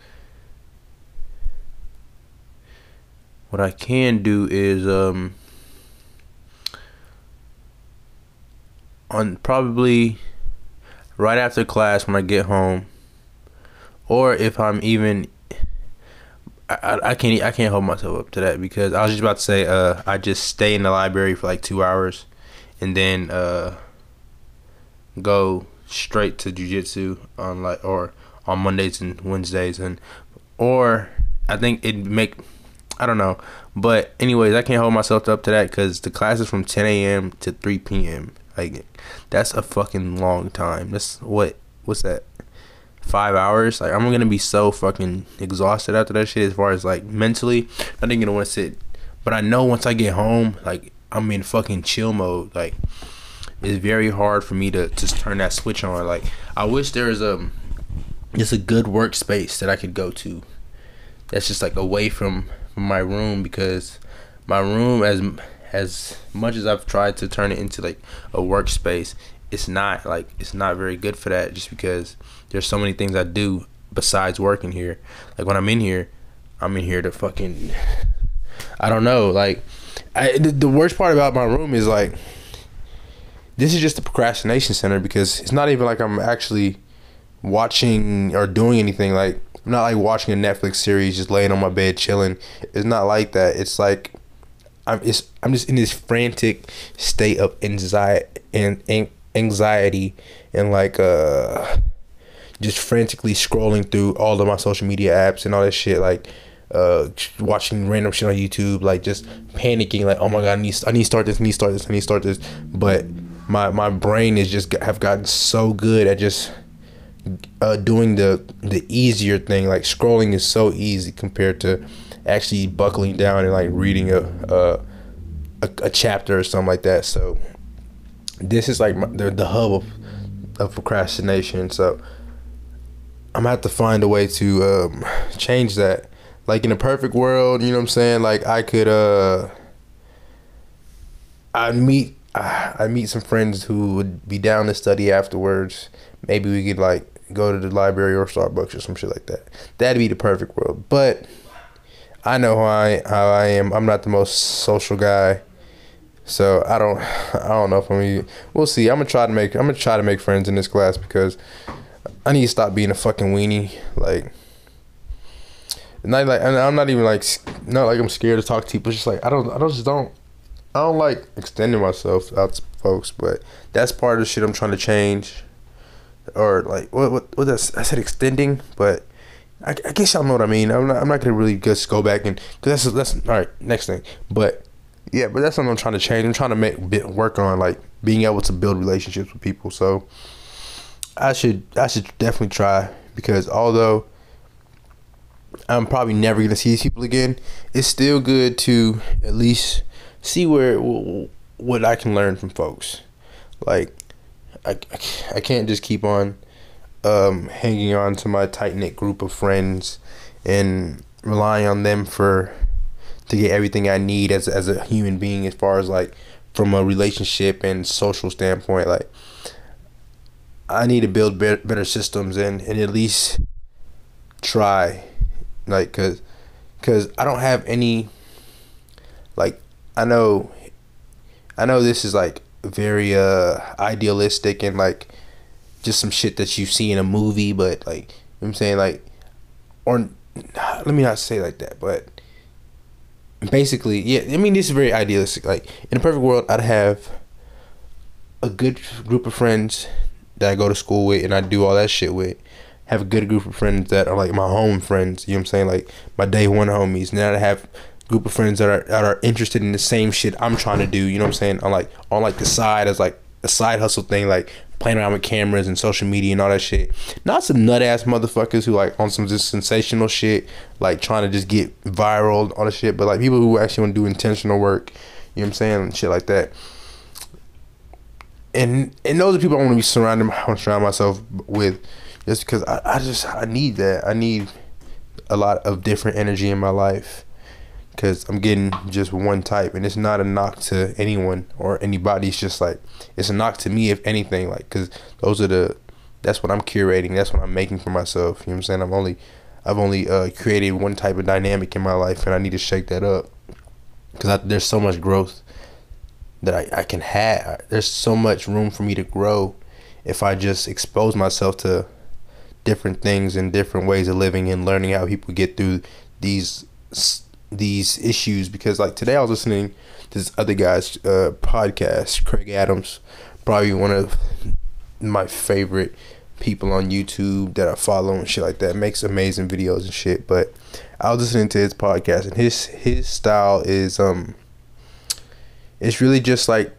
what 3.49 3.59
I 3.59 3.71
can 3.71 4.23
do 4.23 4.47
is 4.49 4.87
um 4.87 5.35
on 9.13 9.37
probably 9.37 10.17
right 11.17 11.37
after 11.37 11.63
class 11.63 12.07
when 12.07 12.15
I 12.15 12.21
get 12.21 12.47
home 12.47 12.87
or 14.07 14.33
if 14.33 14.59
I'm 14.59 14.79
even 14.83 15.27
I, 16.69 16.99
I 17.03 17.15
can't 17.15 17.41
I 17.43 17.51
can't 17.51 17.71
hold 17.71 17.83
myself 17.83 18.19
up 18.19 18.31
to 18.31 18.41
that 18.41 18.59
because 18.59 18.93
I 18.93 19.03
was 19.03 19.11
just 19.11 19.21
about 19.21 19.37
to 19.37 19.43
say 19.43 19.65
uh 19.65 20.01
I 20.05 20.17
just 20.17 20.43
stay 20.45 20.73
in 20.75 20.83
the 20.83 20.91
library 20.91 21.35
for 21.35 21.47
like 21.47 21.61
2 21.61 21.83
hours 21.83 22.25
and 22.81 22.97
then 22.97 23.29
uh 23.29 23.77
go 25.21 25.67
straight 25.85 26.37
to 26.39 26.51
jujitsu 26.51 27.19
on 27.37 27.61
like 27.61 27.83
or 27.85 28.13
on 28.47 28.59
Mondays 28.59 28.99
and 28.99 29.21
Wednesdays 29.21 29.79
and 29.79 30.01
or 30.57 31.09
I 31.47 31.57
think 31.57 31.85
it 31.85 31.95
make 31.97 32.35
I 32.99 33.05
don't 33.05 33.17
know. 33.17 33.37
But 33.75 34.13
anyways, 34.19 34.53
I 34.53 34.61
can't 34.61 34.79
hold 34.79 34.93
myself 34.93 35.27
up 35.27 35.43
to 35.43 35.51
that 35.51 35.69
because 35.69 36.01
the 36.01 36.11
class 36.11 36.39
is 36.39 36.47
from 36.47 36.63
10 36.63 36.85
a.m. 36.85 37.31
to 37.39 37.51
3 37.51 37.79
p.m. 37.79 38.33
Like 38.57 38.85
that's 39.29 39.53
a 39.53 39.61
fucking 39.61 40.17
long 40.17 40.49
time. 40.49 40.91
That's 40.91 41.21
what 41.21 41.55
what's 41.85 42.03
that? 42.03 42.23
Five 43.01 43.35
hours. 43.35 43.81
Like 43.81 43.91
I'm 43.91 44.11
gonna 44.11 44.25
be 44.25 44.37
so 44.37 44.71
fucking 44.71 45.25
exhausted 45.39 45.95
after 45.95 46.13
that 46.13 46.27
shit. 46.27 46.47
As 46.49 46.53
far 46.53 46.71
as 46.71 46.85
like 46.85 47.03
mentally, 47.03 47.67
I 48.01 48.05
ain't 48.05 48.21
gonna 48.21 48.31
want 48.31 48.45
to 48.45 48.51
sit. 48.51 48.77
But 49.23 49.33
I 49.33 49.41
know 49.41 49.63
once 49.63 49.85
I 49.85 49.93
get 49.93 50.13
home, 50.13 50.57
like 50.65 50.93
I'm 51.11 51.31
in 51.31 51.43
fucking 51.43 51.83
chill 51.83 52.13
mode. 52.13 52.53
Like 52.55 52.75
it's 53.61 53.79
very 53.79 54.09
hard 54.09 54.43
for 54.43 54.55
me 54.55 54.71
to 54.71 54.89
just 54.89 55.17
turn 55.17 55.39
that 55.39 55.53
switch 55.53 55.83
on. 55.83 56.05
Like 56.05 56.23
I 56.55 56.65
wish 56.65 56.91
there 56.91 57.07
was 57.07 57.21
a 57.21 57.49
just 58.35 58.51
a 58.51 58.57
good 58.57 58.85
workspace 58.85 59.59
that 59.59 59.69
I 59.69 59.75
could 59.75 59.93
go 59.93 60.11
to. 60.11 60.41
That's 61.29 61.47
just 61.47 61.61
like 61.61 61.75
away 61.75 62.09
from 62.09 62.49
from 62.73 62.83
my 62.83 62.99
room 62.99 63.43
because 63.43 63.99
my 64.47 64.59
room 64.59 65.03
as 65.03 65.21
as 65.73 66.17
much 66.33 66.55
as 66.55 66.65
I've 66.65 66.85
tried 66.85 67.17
to 67.17 67.27
turn 67.27 67.51
it 67.51 67.57
into 67.57 67.81
like 67.81 67.99
a 68.31 68.37
workspace, 68.37 69.15
it's 69.51 69.67
not 69.67 70.05
like 70.05 70.29
it's 70.39 70.53
not 70.53 70.77
very 70.77 70.95
good 70.95 71.17
for 71.17 71.29
that 71.29 71.53
just 71.53 71.69
because 71.69 72.15
there's 72.49 72.67
so 72.67 72.77
many 72.77 72.93
things 72.93 73.15
I 73.15 73.23
do 73.23 73.65
besides 73.91 74.39
working 74.39 74.71
here. 74.71 74.99
Like 75.37 75.47
when 75.47 75.57
I'm 75.57 75.67
in 75.67 75.79
here, 75.79 76.09
I'm 76.61 76.77
in 76.77 76.85
here 76.85 77.01
to 77.01 77.11
fucking 77.11 77.71
I 78.79 78.89
don't 78.89 79.03
know, 79.03 79.31
like 79.31 79.63
I 80.15 80.37
the, 80.37 80.51
the 80.51 80.69
worst 80.69 80.97
part 80.97 81.13
about 81.13 81.33
my 81.33 81.43
room 81.43 81.73
is 81.73 81.87
like 81.87 82.13
this 83.57 83.73
is 83.73 83.81
just 83.81 83.99
a 83.99 84.01
procrastination 84.01 84.73
center 84.75 84.99
because 84.99 85.39
it's 85.39 85.51
not 85.51 85.69
even 85.69 85.85
like 85.85 85.99
I'm 85.99 86.19
actually 86.19 86.77
watching 87.41 88.35
or 88.35 88.47
doing 88.47 88.79
anything 88.79 89.13
like 89.13 89.39
I'm 89.65 89.71
not 89.71 89.81
like 89.81 89.97
watching 89.97 90.33
a 90.33 90.37
Netflix 90.37 90.75
series, 90.75 91.17
just 91.17 91.31
laying 91.31 91.51
on 91.51 91.59
my 91.59 91.69
bed 91.69 91.97
chilling. 91.97 92.37
It's 92.73 92.85
not 92.85 93.03
like 93.03 93.31
that. 93.31 93.55
It's 93.55 93.79
like 93.79 94.13
I'm 94.85 95.01
just 95.01 95.29
I'm 95.41 95.53
just 95.53 95.69
in 95.69 95.75
this 95.75 95.91
frantic 95.91 96.69
state 96.97 97.37
of 97.39 97.55
anxiety 97.61 98.27
and 98.53 98.83
anxiety 99.35 100.13
and 100.53 100.71
like 100.71 100.99
uh 100.99 101.77
just 102.61 102.77
frantically 102.77 103.33
scrolling 103.33 103.89
through 103.89 104.15
all 104.15 104.39
of 104.39 104.47
my 104.47 104.57
social 104.57 104.87
media 104.87 105.13
apps 105.13 105.45
and 105.45 105.55
all 105.55 105.63
that 105.63 105.71
shit 105.71 105.99
like 105.99 106.27
uh 106.71 107.09
watching 107.39 107.89
random 107.89 108.11
shit 108.11 108.27
on 108.27 108.35
YouTube 108.35 108.81
like 108.81 109.03
just 109.03 109.25
panicking 109.53 110.05
like 110.05 110.17
oh 110.19 110.29
my 110.29 110.41
god 110.41 110.59
I 110.59 110.61
need 110.61 110.75
I 110.85 110.91
need 110.91 110.99
to 110.99 111.05
start 111.05 111.25
this 111.25 111.39
I 111.39 111.43
need 111.43 111.51
to 111.51 111.55
start 111.55 111.73
this 111.73 111.87
I 111.87 111.91
need 111.91 111.99
to 111.99 112.03
start 112.03 112.23
this 112.23 112.39
but 112.65 113.05
my 113.47 113.69
my 113.69 113.89
brain 113.89 114.37
is 114.37 114.51
just 114.51 114.73
have 114.73 114.99
gotten 114.99 115.25
so 115.25 115.73
good 115.73 116.07
at 116.07 116.19
just 116.19 116.51
uh, 117.61 117.77
doing 117.77 118.15
the 118.15 118.43
the 118.61 118.85
easier 118.89 119.39
thing. 119.39 119.67
Like 119.67 119.83
scrolling 119.83 120.33
is 120.33 120.45
so 120.45 120.71
easy 120.73 121.11
compared 121.11 121.61
to 121.61 121.85
actually 122.25 122.67
buckling 122.67 123.17
down 123.17 123.43
and 123.43 123.53
like 123.53 123.69
reading 123.71 124.11
a 124.11 124.21
a, 124.49 124.79
a, 125.61 125.69
a 125.83 125.89
chapter 125.89 126.39
or 126.39 126.43
something 126.43 126.67
like 126.67 126.83
that. 126.83 127.05
So 127.05 127.37
this 128.39 128.69
is 128.69 128.79
like 128.79 128.95
my, 128.95 129.07
the 129.07 129.31
the 129.31 129.47
hub 129.47 129.71
of 129.71 129.85
of 130.59 130.73
procrastination. 130.73 131.69
So 131.69 131.99
I'm 133.35 133.43
gonna 133.43 133.49
have 133.49 133.61
to 133.61 133.69
find 133.69 134.03
a 134.03 134.07
way 134.07 134.27
to 134.27 134.63
um, 134.63 135.05
change 135.37 135.75
that. 135.75 136.09
Like 136.45 136.65
in 136.65 136.71
a 136.71 136.75
perfect 136.75 137.15
world, 137.15 137.61
you 137.61 137.69
know 137.69 137.77
what 137.77 137.83
I'm 137.83 137.87
saying? 137.87 138.21
Like 138.21 138.45
I 138.45 138.63
could 138.63 138.87
uh 138.87 139.49
I 141.53 141.71
meet 141.71 142.17
I 142.35 142.87
meet 142.89 143.09
some 143.09 143.21
friends 143.21 143.63
who 143.63 143.95
would 143.95 144.27
be 144.27 144.39
down 144.39 144.65
to 144.65 144.73
study 144.73 145.11
afterwards. 145.11 145.89
Maybe 146.27 146.49
we 146.49 146.65
could 146.65 146.79
like 146.79 147.07
go 147.31 147.51
to 147.51 147.59
the 147.59 147.73
library 147.73 148.15
or 148.15 148.25
Starbucks 148.25 148.75
or 148.75 148.81
some 148.81 148.95
shit 148.95 149.09
like 149.09 149.27
that. 149.27 149.47
That'd 149.77 149.99
be 149.99 150.07
the 150.07 150.15
perfect 150.15 150.57
world. 150.57 150.83
But 150.89 151.25
I 152.25 152.37
know 152.37 152.59
I 152.63 153.01
how 153.05 153.27
I 153.31 153.47
am. 153.47 153.73
I'm 153.73 153.85
not 153.85 154.03
the 154.03 154.09
most 154.09 154.35
social 154.35 154.97
guy. 154.97 155.41
So 156.25 156.63
I 156.65 156.77
don't 156.77 156.99
I 156.99 157.49
don't 157.49 157.69
know 157.69 157.79
if 157.79 157.91
I'm 157.91 158.01
even, 158.01 158.27
we'll 158.53 158.65
see. 158.65 158.89
I'm 158.89 158.97
gonna 158.97 159.09
try 159.09 159.27
to 159.27 159.33
make 159.33 159.55
I'm 159.55 159.61
gonna 159.61 159.73
try 159.73 159.97
to 159.97 160.03
make 160.03 160.19
friends 160.19 160.47
in 160.47 160.55
this 160.55 160.67
class 160.67 160.97
because 160.97 161.37
I 162.25 162.31
need 162.31 162.41
to 162.41 162.47
stop 162.47 162.73
being 162.73 162.91
a 162.91 162.95
fucking 162.95 163.33
weenie. 163.33 163.71
Like 163.95 164.31
not 166.03 166.27
like 166.27 166.41
I'm 166.41 166.75
not 166.75 166.89
even 166.89 167.03
like 167.03 167.25
not 167.65 167.85
like 167.85 167.99
I'm 167.99 168.09
scared 168.09 168.39
to 168.39 168.45
talk 168.45 168.65
to 168.65 168.71
people. 168.71 168.91
It's 168.91 168.97
just 168.97 169.07
like 169.07 169.23
I 169.25 169.29
don't 169.29 169.49
I 169.51 169.57
don't 169.57 169.69
just 169.69 169.85
don't 169.85 170.11
I 170.73 170.79
don't 170.79 170.97
like 170.97 171.25
extending 171.35 171.81
myself 171.81 172.35
out 172.37 172.53
to 172.53 172.61
folks, 172.77 173.11
but 173.11 173.41
that's 173.73 173.91
part 173.91 174.19
of 174.19 174.25
the 174.25 174.25
shit 174.25 174.43
I'm 174.43 174.53
trying 174.53 174.71
to 174.71 174.77
change 174.77 175.43
or 176.35 176.63
like 176.63 176.93
what 176.93 177.11
what 177.11 177.37
what 177.37 177.47
that's, 177.47 177.75
I 177.75 177.83
said 177.83 177.99
extending, 177.99 178.61
but 178.77 179.05
I, 179.63 179.71
I 179.71 179.91
guess 179.93 180.13
y'all 180.13 180.23
know 180.23 180.33
what 180.33 180.41
I 180.41 180.45
mean. 180.45 180.71
I'm 180.71 180.87
not 180.87 180.97
I'm 180.97 181.07
not 181.07 181.21
gonna 181.21 181.33
really 181.33 181.57
just 181.57 181.87
go 181.89 182.01
back 182.01 182.25
and 182.25 182.39
because 182.61 182.83
that's 182.83 183.13
that's 183.13 183.27
all 183.27 183.35
right. 183.35 183.49
Next 183.61 183.87
thing, 183.87 184.03
but 184.29 184.65
yeah, 185.11 185.27
but 185.27 185.41
that's 185.41 185.55
something 185.55 185.69
I'm 185.69 185.77
trying 185.77 185.93
to 185.93 185.99
change. 185.99 186.25
I'm 186.25 186.33
trying 186.33 186.49
to 186.49 186.55
make 186.55 186.77
work 186.77 187.39
on 187.39 187.59
like 187.59 187.79
being 188.03 188.23
able 188.23 188.41
to 188.41 188.53
build 188.53 188.77
relationships 188.77 189.31
with 189.31 189.41
people. 189.41 189.71
So 189.71 190.07
I 191.15 191.33
should 191.33 191.63
I 191.77 191.87
should 191.87 192.11
definitely 192.17 192.49
try 192.49 192.89
because 193.15 193.47
although 193.47 194.05
I'm 195.69 195.85
probably 195.85 196.13
never 196.13 196.41
gonna 196.41 196.55
see 196.55 196.71
these 196.71 196.83
people 196.83 197.03
again, 197.03 197.37
it's 197.73 197.87
still 197.87 198.19
good 198.19 198.57
to 198.59 199.01
at 199.23 199.33
least 199.33 199.83
see 200.21 200.45
where 200.45 200.79
what 200.79 201.85
I 201.85 201.95
can 201.95 202.15
learn 202.15 202.35
from 202.35 202.49
folks. 202.49 203.01
Like 203.65 203.95
I, 204.65 204.77
I 205.35 205.39
can't 205.39 205.67
just 205.67 205.83
keep 205.83 206.03
on 206.03 206.37
um, 207.03 207.47
hanging 207.49 207.93
on 207.93 208.15
to 208.15 208.27
my 208.27 208.45
tight 208.45 208.75
knit 208.75 208.95
group 208.95 209.21
of 209.21 209.31
friends 209.31 209.99
and 210.45 211.03
relying 211.23 211.65
on 211.65 211.83
them 211.83 212.05
for 212.05 212.53
to 213.29 213.37
get 213.37 213.51
everything 213.51 213.89
I 213.89 213.97
need 213.97 214.31
as 214.31 214.47
as 214.47 214.67
a 214.67 214.83
human 214.83 215.17
being 215.17 215.47
as 215.47 215.53
far 215.53 215.79
as 215.79 215.89
like 215.89 216.13
from 216.53 216.73
a 216.73 216.83
relationship 216.83 217.63
and 217.63 217.87
social 217.87 218.29
standpoint 218.29 218.87
like 218.87 219.09
I 220.69 220.87
need 220.87 221.01
to 221.01 221.07
build 221.07 221.37
better, 221.37 221.61
better 221.65 221.85
systems 221.85 222.37
and 222.37 222.61
and 222.61 222.79
at 222.79 222.89
least 222.89 223.39
try 224.41 225.03
like 225.67 225.93
cuz 225.93 226.21
cuz 226.81 227.07
I 227.17 227.23
don't 227.23 227.39
have 227.39 227.63
any 227.65 228.09
like 229.35 229.61
I 229.95 230.05
know 230.05 230.51
I 231.57 231.65
know 231.65 231.81
this 231.81 232.03
is 232.03 232.13
like 232.13 232.41
very 232.63 233.15
uh 233.15 233.59
idealistic 233.79 234.63
and 234.63 234.77
like 234.77 235.12
just 235.83 235.99
some 235.99 236.09
shit 236.09 236.37
that 236.37 236.57
you 236.57 236.65
see 236.65 236.91
in 236.91 236.97
a 236.97 237.03
movie 237.03 237.53
but 237.53 237.85
like 237.85 238.11
you 238.11 238.17
know 238.41 238.47
I'm 238.47 238.53
saying 238.53 238.77
like 238.77 239.05
or 239.85 240.09
let 240.55 240.87
me 240.87 241.03
not 241.03 241.19
say 241.19 241.41
like 241.41 241.59
that 241.59 241.79
but 241.79 242.09
basically 243.51 243.99
yeah 243.99 244.21
I 244.33 244.37
mean 244.37 244.53
this 244.53 244.67
is 244.67 244.71
very 244.71 244.93
idealistic 244.93 245.45
like 245.45 245.67
in 245.91 245.97
a 245.97 246.01
perfect 246.01 246.21
world 246.21 246.45
I'd 246.49 246.61
have 246.61 247.09
a 248.41 248.49
good 248.49 248.79
group 249.05 249.27
of 249.27 249.33
friends 249.33 249.87
that 250.37 250.49
I 250.49 250.55
go 250.55 250.67
to 250.67 250.75
school 250.75 251.05
with 251.05 251.23
and 251.23 251.33
I 251.33 251.41
do 251.41 251.65
all 251.65 251.75
that 251.75 251.89
shit 251.89 252.13
with 252.13 252.37
have 252.85 253.01
a 253.01 253.05
good 253.05 253.29
group 253.29 253.45
of 253.45 253.55
friends 253.55 253.89
that 253.89 254.07
are 254.07 254.17
like 254.17 254.31
my 254.33 254.47
home 254.47 254.79
friends 254.79 255.27
you 255.27 255.33
know 255.33 255.39
what 255.39 255.41
I'm 255.41 255.45
saying 255.45 255.67
like 255.67 255.89
my 256.17 256.25
day 256.25 256.47
one 256.47 256.67
homies 256.67 257.09
and 257.11 257.19
then 257.19 257.35
I 257.35 257.37
have 257.37 257.67
group 258.07 258.25
of 258.25 258.33
friends 258.33 258.59
that 258.59 258.69
are 258.69 258.83
that 258.87 259.03
are 259.03 259.19
interested 259.23 259.61
in 259.61 259.71
the 259.71 259.79
same 259.79 260.11
shit 260.11 260.35
I'm 260.39 260.55
trying 260.55 260.79
to 260.79 260.87
do. 260.87 261.03
You 261.05 261.17
know 261.17 261.25
what 261.25 261.29
I'm 261.29 261.33
saying? 261.33 261.63
On 261.63 261.71
like 261.71 261.89
on 262.11 262.21
like 262.21 262.37
the 262.37 262.45
side 262.45 262.87
as 262.87 262.99
like 262.99 263.19
a 263.43 263.47
side 263.47 263.79
hustle 263.79 264.03
thing, 264.03 264.27
like 264.27 264.51
playing 264.79 264.97
around 264.97 265.13
with 265.13 265.21
cameras 265.21 265.67
and 265.67 265.77
social 265.77 266.07
media 266.07 266.31
and 266.33 266.41
all 266.41 266.49
that 266.49 266.61
shit. 266.61 266.91
Not 267.25 267.43
some 267.43 267.65
nut 267.65 267.81
ass 267.81 268.03
motherfuckers 268.03 268.65
who 268.65 268.73
like 268.73 268.99
on 268.99 269.09
some 269.09 269.27
just 269.27 269.49
sensational 269.49 270.07
shit, 270.07 270.47
like 270.79 271.01
trying 271.01 271.23
to 271.23 271.29
just 271.29 271.47
get 271.47 271.79
viral, 271.83 272.57
all 272.57 272.65
the 272.65 272.71
shit. 272.71 272.97
But 272.97 273.07
like 273.07 273.19
people 273.19 273.37
who 273.37 273.57
actually 273.57 273.83
want 273.83 273.95
to 273.95 274.01
do 274.01 274.05
intentional 274.05 274.59
work. 274.59 274.91
You 275.35 275.41
know 275.41 275.47
what 275.47 275.47
I'm 275.47 275.53
saying? 275.53 275.91
Shit 275.93 276.09
like 276.09 276.27
that. 276.27 276.51
And 278.53 278.95
and 279.03 279.19
those 279.19 279.35
are 279.35 279.39
people 279.39 279.57
I 279.57 279.61
want 279.61 279.71
to 279.71 279.75
be 279.75 279.81
surrounded. 279.81 280.29
I 280.29 280.45
want 280.47 280.59
to 280.59 280.63
surround 280.63 280.83
myself 280.83 281.21
with, 281.47 281.79
just 282.25 282.45
because 282.45 282.63
I, 282.63 282.81
I 282.85 282.99
just 282.99 283.25
I 283.25 283.45
need 283.45 283.77
that. 283.77 284.07
I 284.07 284.13
need 284.13 284.49
a 285.29 285.37
lot 285.37 285.57
of 285.65 285.83
different 285.83 286.17
energy 286.17 286.49
in 286.49 286.59
my 286.59 286.69
life 286.69 287.25
because 287.95 288.27
I'm 288.27 288.39
getting 288.39 288.71
just 288.89 289.13
one 289.13 289.43
type, 289.43 289.73
and 289.73 289.85
it's 289.85 289.97
not 289.97 290.19
a 290.19 290.23
knock 290.23 290.59
to 290.61 290.93
anyone 290.97 291.47
or 291.57 291.81
anybody. 291.83 292.29
It's 292.29 292.39
just 292.39 292.61
like 292.61 292.81
it's 293.15 293.29
a 293.29 293.33
knock 293.33 293.57
to 293.57 293.69
me, 293.69 293.89
if 293.89 294.05
anything. 294.05 294.49
Like, 294.49 294.69
because 294.69 294.89
those 295.19 295.39
are 295.41 295.47
the 295.47 295.77
that's 296.21 296.41
what 296.41 296.51
I'm 296.51 296.61
curating. 296.61 297.15
That's 297.15 297.33
what 297.33 297.43
I'm 297.43 297.53
making 297.53 297.79
for 297.79 297.89
myself. 297.89 298.41
You 298.41 298.51
know 298.51 298.55
what 298.55 298.57
I'm 298.57 298.63
saying? 298.63 298.81
I'm 298.81 298.93
only 298.93 299.17
I've 299.65 299.77
only 299.77 300.09
uh, 300.09 300.29
created 300.31 300.71
one 300.71 300.95
type 300.95 301.17
of 301.17 301.25
dynamic 301.25 301.75
in 301.75 301.81
my 301.81 301.93
life, 301.93 302.25
and 302.25 302.33
I 302.33 302.37
need 302.37 302.51
to 302.51 302.57
shake 302.57 302.87
that 302.87 303.03
up 303.03 303.29
because 304.13 304.41
there's 304.43 304.65
so 304.65 304.79
much 304.79 304.99
growth 304.99 305.41
that 306.41 306.53
I, 306.53 306.79
I 306.79 306.83
can 306.83 307.01
have. 307.01 307.61
There's 307.69 307.87
so 307.87 308.15
much 308.15 308.47
room 308.47 308.69
for 308.69 308.83
me 308.83 308.95
to 308.95 309.03
grow 309.03 309.55
if 310.03 310.21
I 310.21 310.35
just 310.35 310.67
expose 310.67 311.15
myself 311.15 311.57
to 311.57 311.85
different 312.63 313.01
things 313.01 313.35
and 313.35 313.51
different 313.51 313.87
ways 313.87 314.07
of 314.07 314.15
living 314.15 314.49
and 314.49 314.65
learning 314.65 314.91
how 314.91 315.05
people 315.05 315.33
get 315.33 315.57
through 315.57 315.81
these 316.19 316.65
these 317.57 317.97
issues 317.99 318.49
because 318.49 318.79
like 318.79 318.95
today 318.95 319.15
I 319.15 319.21
was 319.21 319.29
listening 319.29 319.73
to 320.11 320.19
this 320.19 320.31
other 320.37 320.53
guy's 320.53 320.97
uh, 320.97 321.31
podcast, 321.41 322.25
Kraig 322.25 322.49
Adams, 322.49 322.99
probably 323.45 323.73
one 323.73 323.91
of 323.91 324.17
my 324.99 325.27
favorite 325.27 325.93
people 326.39 326.73
on 326.73 326.89
YouTube 326.89 327.55
that 327.55 327.67
I 327.67 327.75
follow 327.75 328.13
and 328.13 328.29
shit 328.29 328.43
like 328.43 328.59
that. 328.59 328.75
Makes 328.75 329.03
amazing 329.03 329.47
videos 329.47 329.83
and 329.83 329.93
shit. 329.93 330.27
But 330.27 330.53
I 330.99 331.11
was 331.11 331.21
listening 331.21 331.49
to 331.49 331.57
his 331.57 331.73
podcast 331.73 332.25
and 332.25 332.35
his 332.35 332.65
his 332.65 333.07
style 333.07 333.61
is 333.61 333.99
um 333.99 334.35
it's 335.79 336.01
really 336.01 336.19
just 336.19 336.47
like 336.47 336.75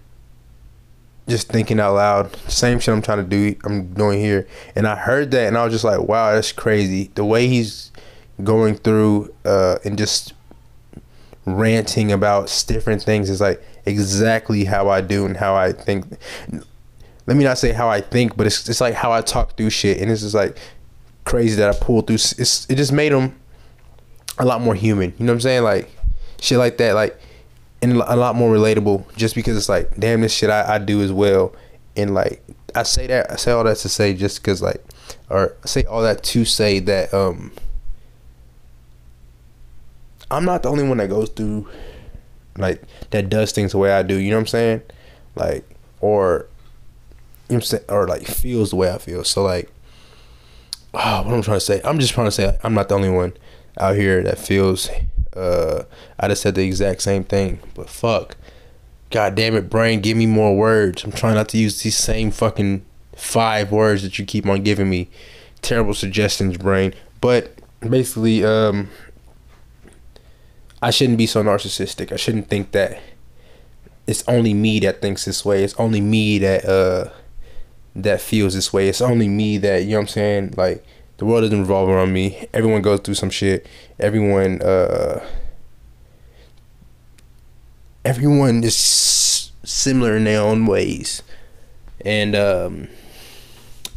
just 1.27 1.49
thinking 1.49 1.81
out 1.81 1.95
loud. 1.95 2.37
Same 2.49 2.79
shit 2.79 2.95
I'm 2.95 3.03
trying 3.03 3.19
to 3.19 3.25
do 3.25 3.57
I'm 3.65 3.93
doing 3.95 4.21
here. 4.21 4.47
And 4.77 4.87
I 4.87 4.97
heard 4.97 5.31
that 5.33 5.49
and 5.49 5.57
I 5.57 5.65
was 5.65 5.73
just 5.73 5.85
like, 5.85 6.01
wow, 6.01 6.33
that's 6.33 6.53
crazy. 6.53 7.11
The 7.15 7.25
way 7.25 7.49
he's 7.49 7.91
going 8.43 8.77
through 8.77 9.35
uh 9.45 9.79
and 9.85 9.97
just 9.97 10.35
ranting 11.47 12.13
about 12.13 12.65
different 12.67 13.03
things 13.03 13.31
is 13.31 13.41
like 13.41 13.63
exactly 13.87 14.65
how 14.65 14.89
I 14.89 15.01
do 15.01 15.27
and 15.27 15.37
how 15.37 15.55
I 15.55 15.73
think. 15.73 16.07
Let 17.27 17.37
me 17.37 17.45
not 17.45 17.59
say 17.59 17.73
how 17.73 17.89
I 17.89 18.01
think, 18.01 18.37
but 18.37 18.47
it's 18.47 18.69
it's 18.69 18.81
like 18.81 18.95
how 18.95 19.13
I 19.13 19.21
talk 19.21 19.57
through 19.57 19.71
shit, 19.71 20.01
and 20.01 20.11
it's 20.11 20.23
just 20.23 20.35
like 20.35 20.59
crazy 21.25 21.57
that 21.57 21.75
I 21.75 21.79
pulled 21.79 22.07
through. 22.07 22.15
It's 22.15 22.69
it 22.69 22.77
just 22.77 22.93
made 22.93 23.13
him 23.13 23.35
a 24.39 24.45
lot 24.45 24.61
more 24.61 24.75
human. 24.75 25.15
You 25.19 25.27
know 25.27 25.33
what 25.33 25.37
I'm 25.37 25.41
saying? 25.41 25.63
Like 25.63 25.91
shit 26.41 26.59
like 26.59 26.77
that, 26.79 26.95
like 26.95 27.19
and 27.81 27.93
a 27.93 28.17
lot 28.17 28.35
more 28.35 28.55
relatable. 28.55 29.15
Just 29.17 29.35
because 29.35 29.57
it's 29.57 29.69
like, 29.69 29.99
damn, 29.99 30.21
this 30.21 30.35
shit 30.35 30.51
I, 30.51 30.75
I 30.75 30.79
do 30.79 31.03
as 31.03 31.13
well, 31.13 31.55
and 31.97 32.15
like 32.15 32.43
I 32.75 32.83
say 32.83 33.07
that 33.07 33.31
I 33.31 33.37
say 33.37 33.53
all 33.53 33.65
that 33.65 33.79
to 33.79 33.89
say 33.89 34.15
just 34.15 34.43
because 34.43 34.61
like, 34.61 34.85
or 35.31 35.57
say 35.65 35.85
all 35.85 36.03
that 36.03 36.23
to 36.25 36.45
say 36.45 36.79
that 36.81 37.15
um 37.15 37.53
I'm 40.31 40.45
not 40.45 40.63
the 40.63 40.71
only 40.71 40.87
one 40.87 40.99
that 40.99 41.09
goes 41.09 41.29
through 41.31 41.69
like 42.57 42.83
that 43.11 43.29
does 43.29 43.53
things 43.53 43.73
the 43.73 43.79
way 43.79 43.93
I 43.93 44.03
do. 44.03 44.17
You 44.17 44.31
know 44.31 44.37
what 44.37 44.43
I'm 44.43 44.47
saying? 44.47 44.83
Like 45.35 45.65
or 46.01 46.47
you 47.49 47.55
know 47.55 47.57
what 47.57 47.57
I'm 47.57 47.63
saying, 47.63 47.85
or 47.89 48.07
like 48.07 48.27
feels 48.27 48.71
the 48.71 48.77
way 48.77 48.91
I 48.91 48.99
feel. 48.99 49.25
So 49.25 49.43
like, 49.43 49.71
oh, 50.95 51.23
what 51.23 51.35
I'm 51.35 51.43
trying 51.43 51.57
to 51.57 51.61
say, 51.61 51.81
I'm 51.85 51.99
just 51.99 52.13
trying 52.13 52.27
to 52.27 52.31
say 52.33 52.59
I'm 52.63 52.75
not 52.75 52.89
the 52.89 52.95
only 52.95 53.11
one 53.11 53.35
out 53.79 53.97
here 53.97 54.23
that 54.23 54.39
feels. 54.39 54.89
Uh, 55.35 55.85
I 56.19 56.29
just 56.29 56.43
said 56.43 56.55
the 56.55 56.65
exact 56.65 57.03
same 57.03 57.25
thing, 57.25 57.59
but 57.75 57.91
fuck, 57.91 58.37
god 59.11 59.35
damn 59.35 59.57
it, 59.57 59.69
brain, 59.69 60.01
give 60.01 60.17
me 60.17 60.27
more 60.27 60.57
words. 60.57 61.03
I'm 61.03 61.11
trying 61.11 61.35
not 61.35 61.49
to 61.49 61.59
use 61.59 61.83
these 61.83 61.97
same 61.97 62.31
fucking 62.31 62.85
five 63.17 63.73
words 63.73 64.03
that 64.03 64.19
you 64.19 64.25
keep 64.25 64.47
on 64.47 64.63
giving 64.63 64.89
me. 64.89 65.09
Terrible 65.61 65.95
suggestions, 65.95 66.57
brain. 66.57 66.95
But 67.21 67.59
basically, 67.81 68.45
um, 68.45 68.91
I 70.85 70.91
shouldn't 70.91 71.17
be 71.17 71.27
so 71.27 71.43
narcissistic. 71.43 72.13
I 72.13 72.17
shouldn't 72.17 72.51
think 72.51 72.73
that 72.73 73.01
it's 74.07 74.23
only 74.29 74.53
me 74.53 74.81
that 74.81 75.01
thinks 75.01 75.25
this 75.25 75.43
way. 75.43 75.65
It's 75.65 75.75
only 75.81 76.03
me 76.03 76.39
that 76.41 76.67
uh 76.67 77.09
that 77.97 78.21
feels 78.21 78.53
this 78.53 78.71
way. 78.71 78.91
It's 78.91 79.01
only 79.01 79.27
me 79.27 79.57
that 79.57 79.85
you 79.85 79.93
know 79.93 79.97
what 79.97 80.03
I'm 80.03 80.09
saying. 80.09 80.55
Like 80.59 80.85
the 81.17 81.25
world 81.25 81.45
doesn't 81.45 81.59
revolve 81.59 81.89
around 81.89 82.13
me. 82.13 82.49
Everyone 82.53 82.83
goes 82.83 83.01
through 83.01 83.15
some 83.15 83.31
shit. 83.31 83.67
Everyone 83.99 84.61
uh 84.61 85.27
everyone 88.05 88.63
is 88.63 88.77
similar 89.65 90.19
in 90.19 90.25
their 90.25 90.43
own 90.43 90.67
ways, 90.67 91.23
and 92.05 92.37
um 92.37 92.89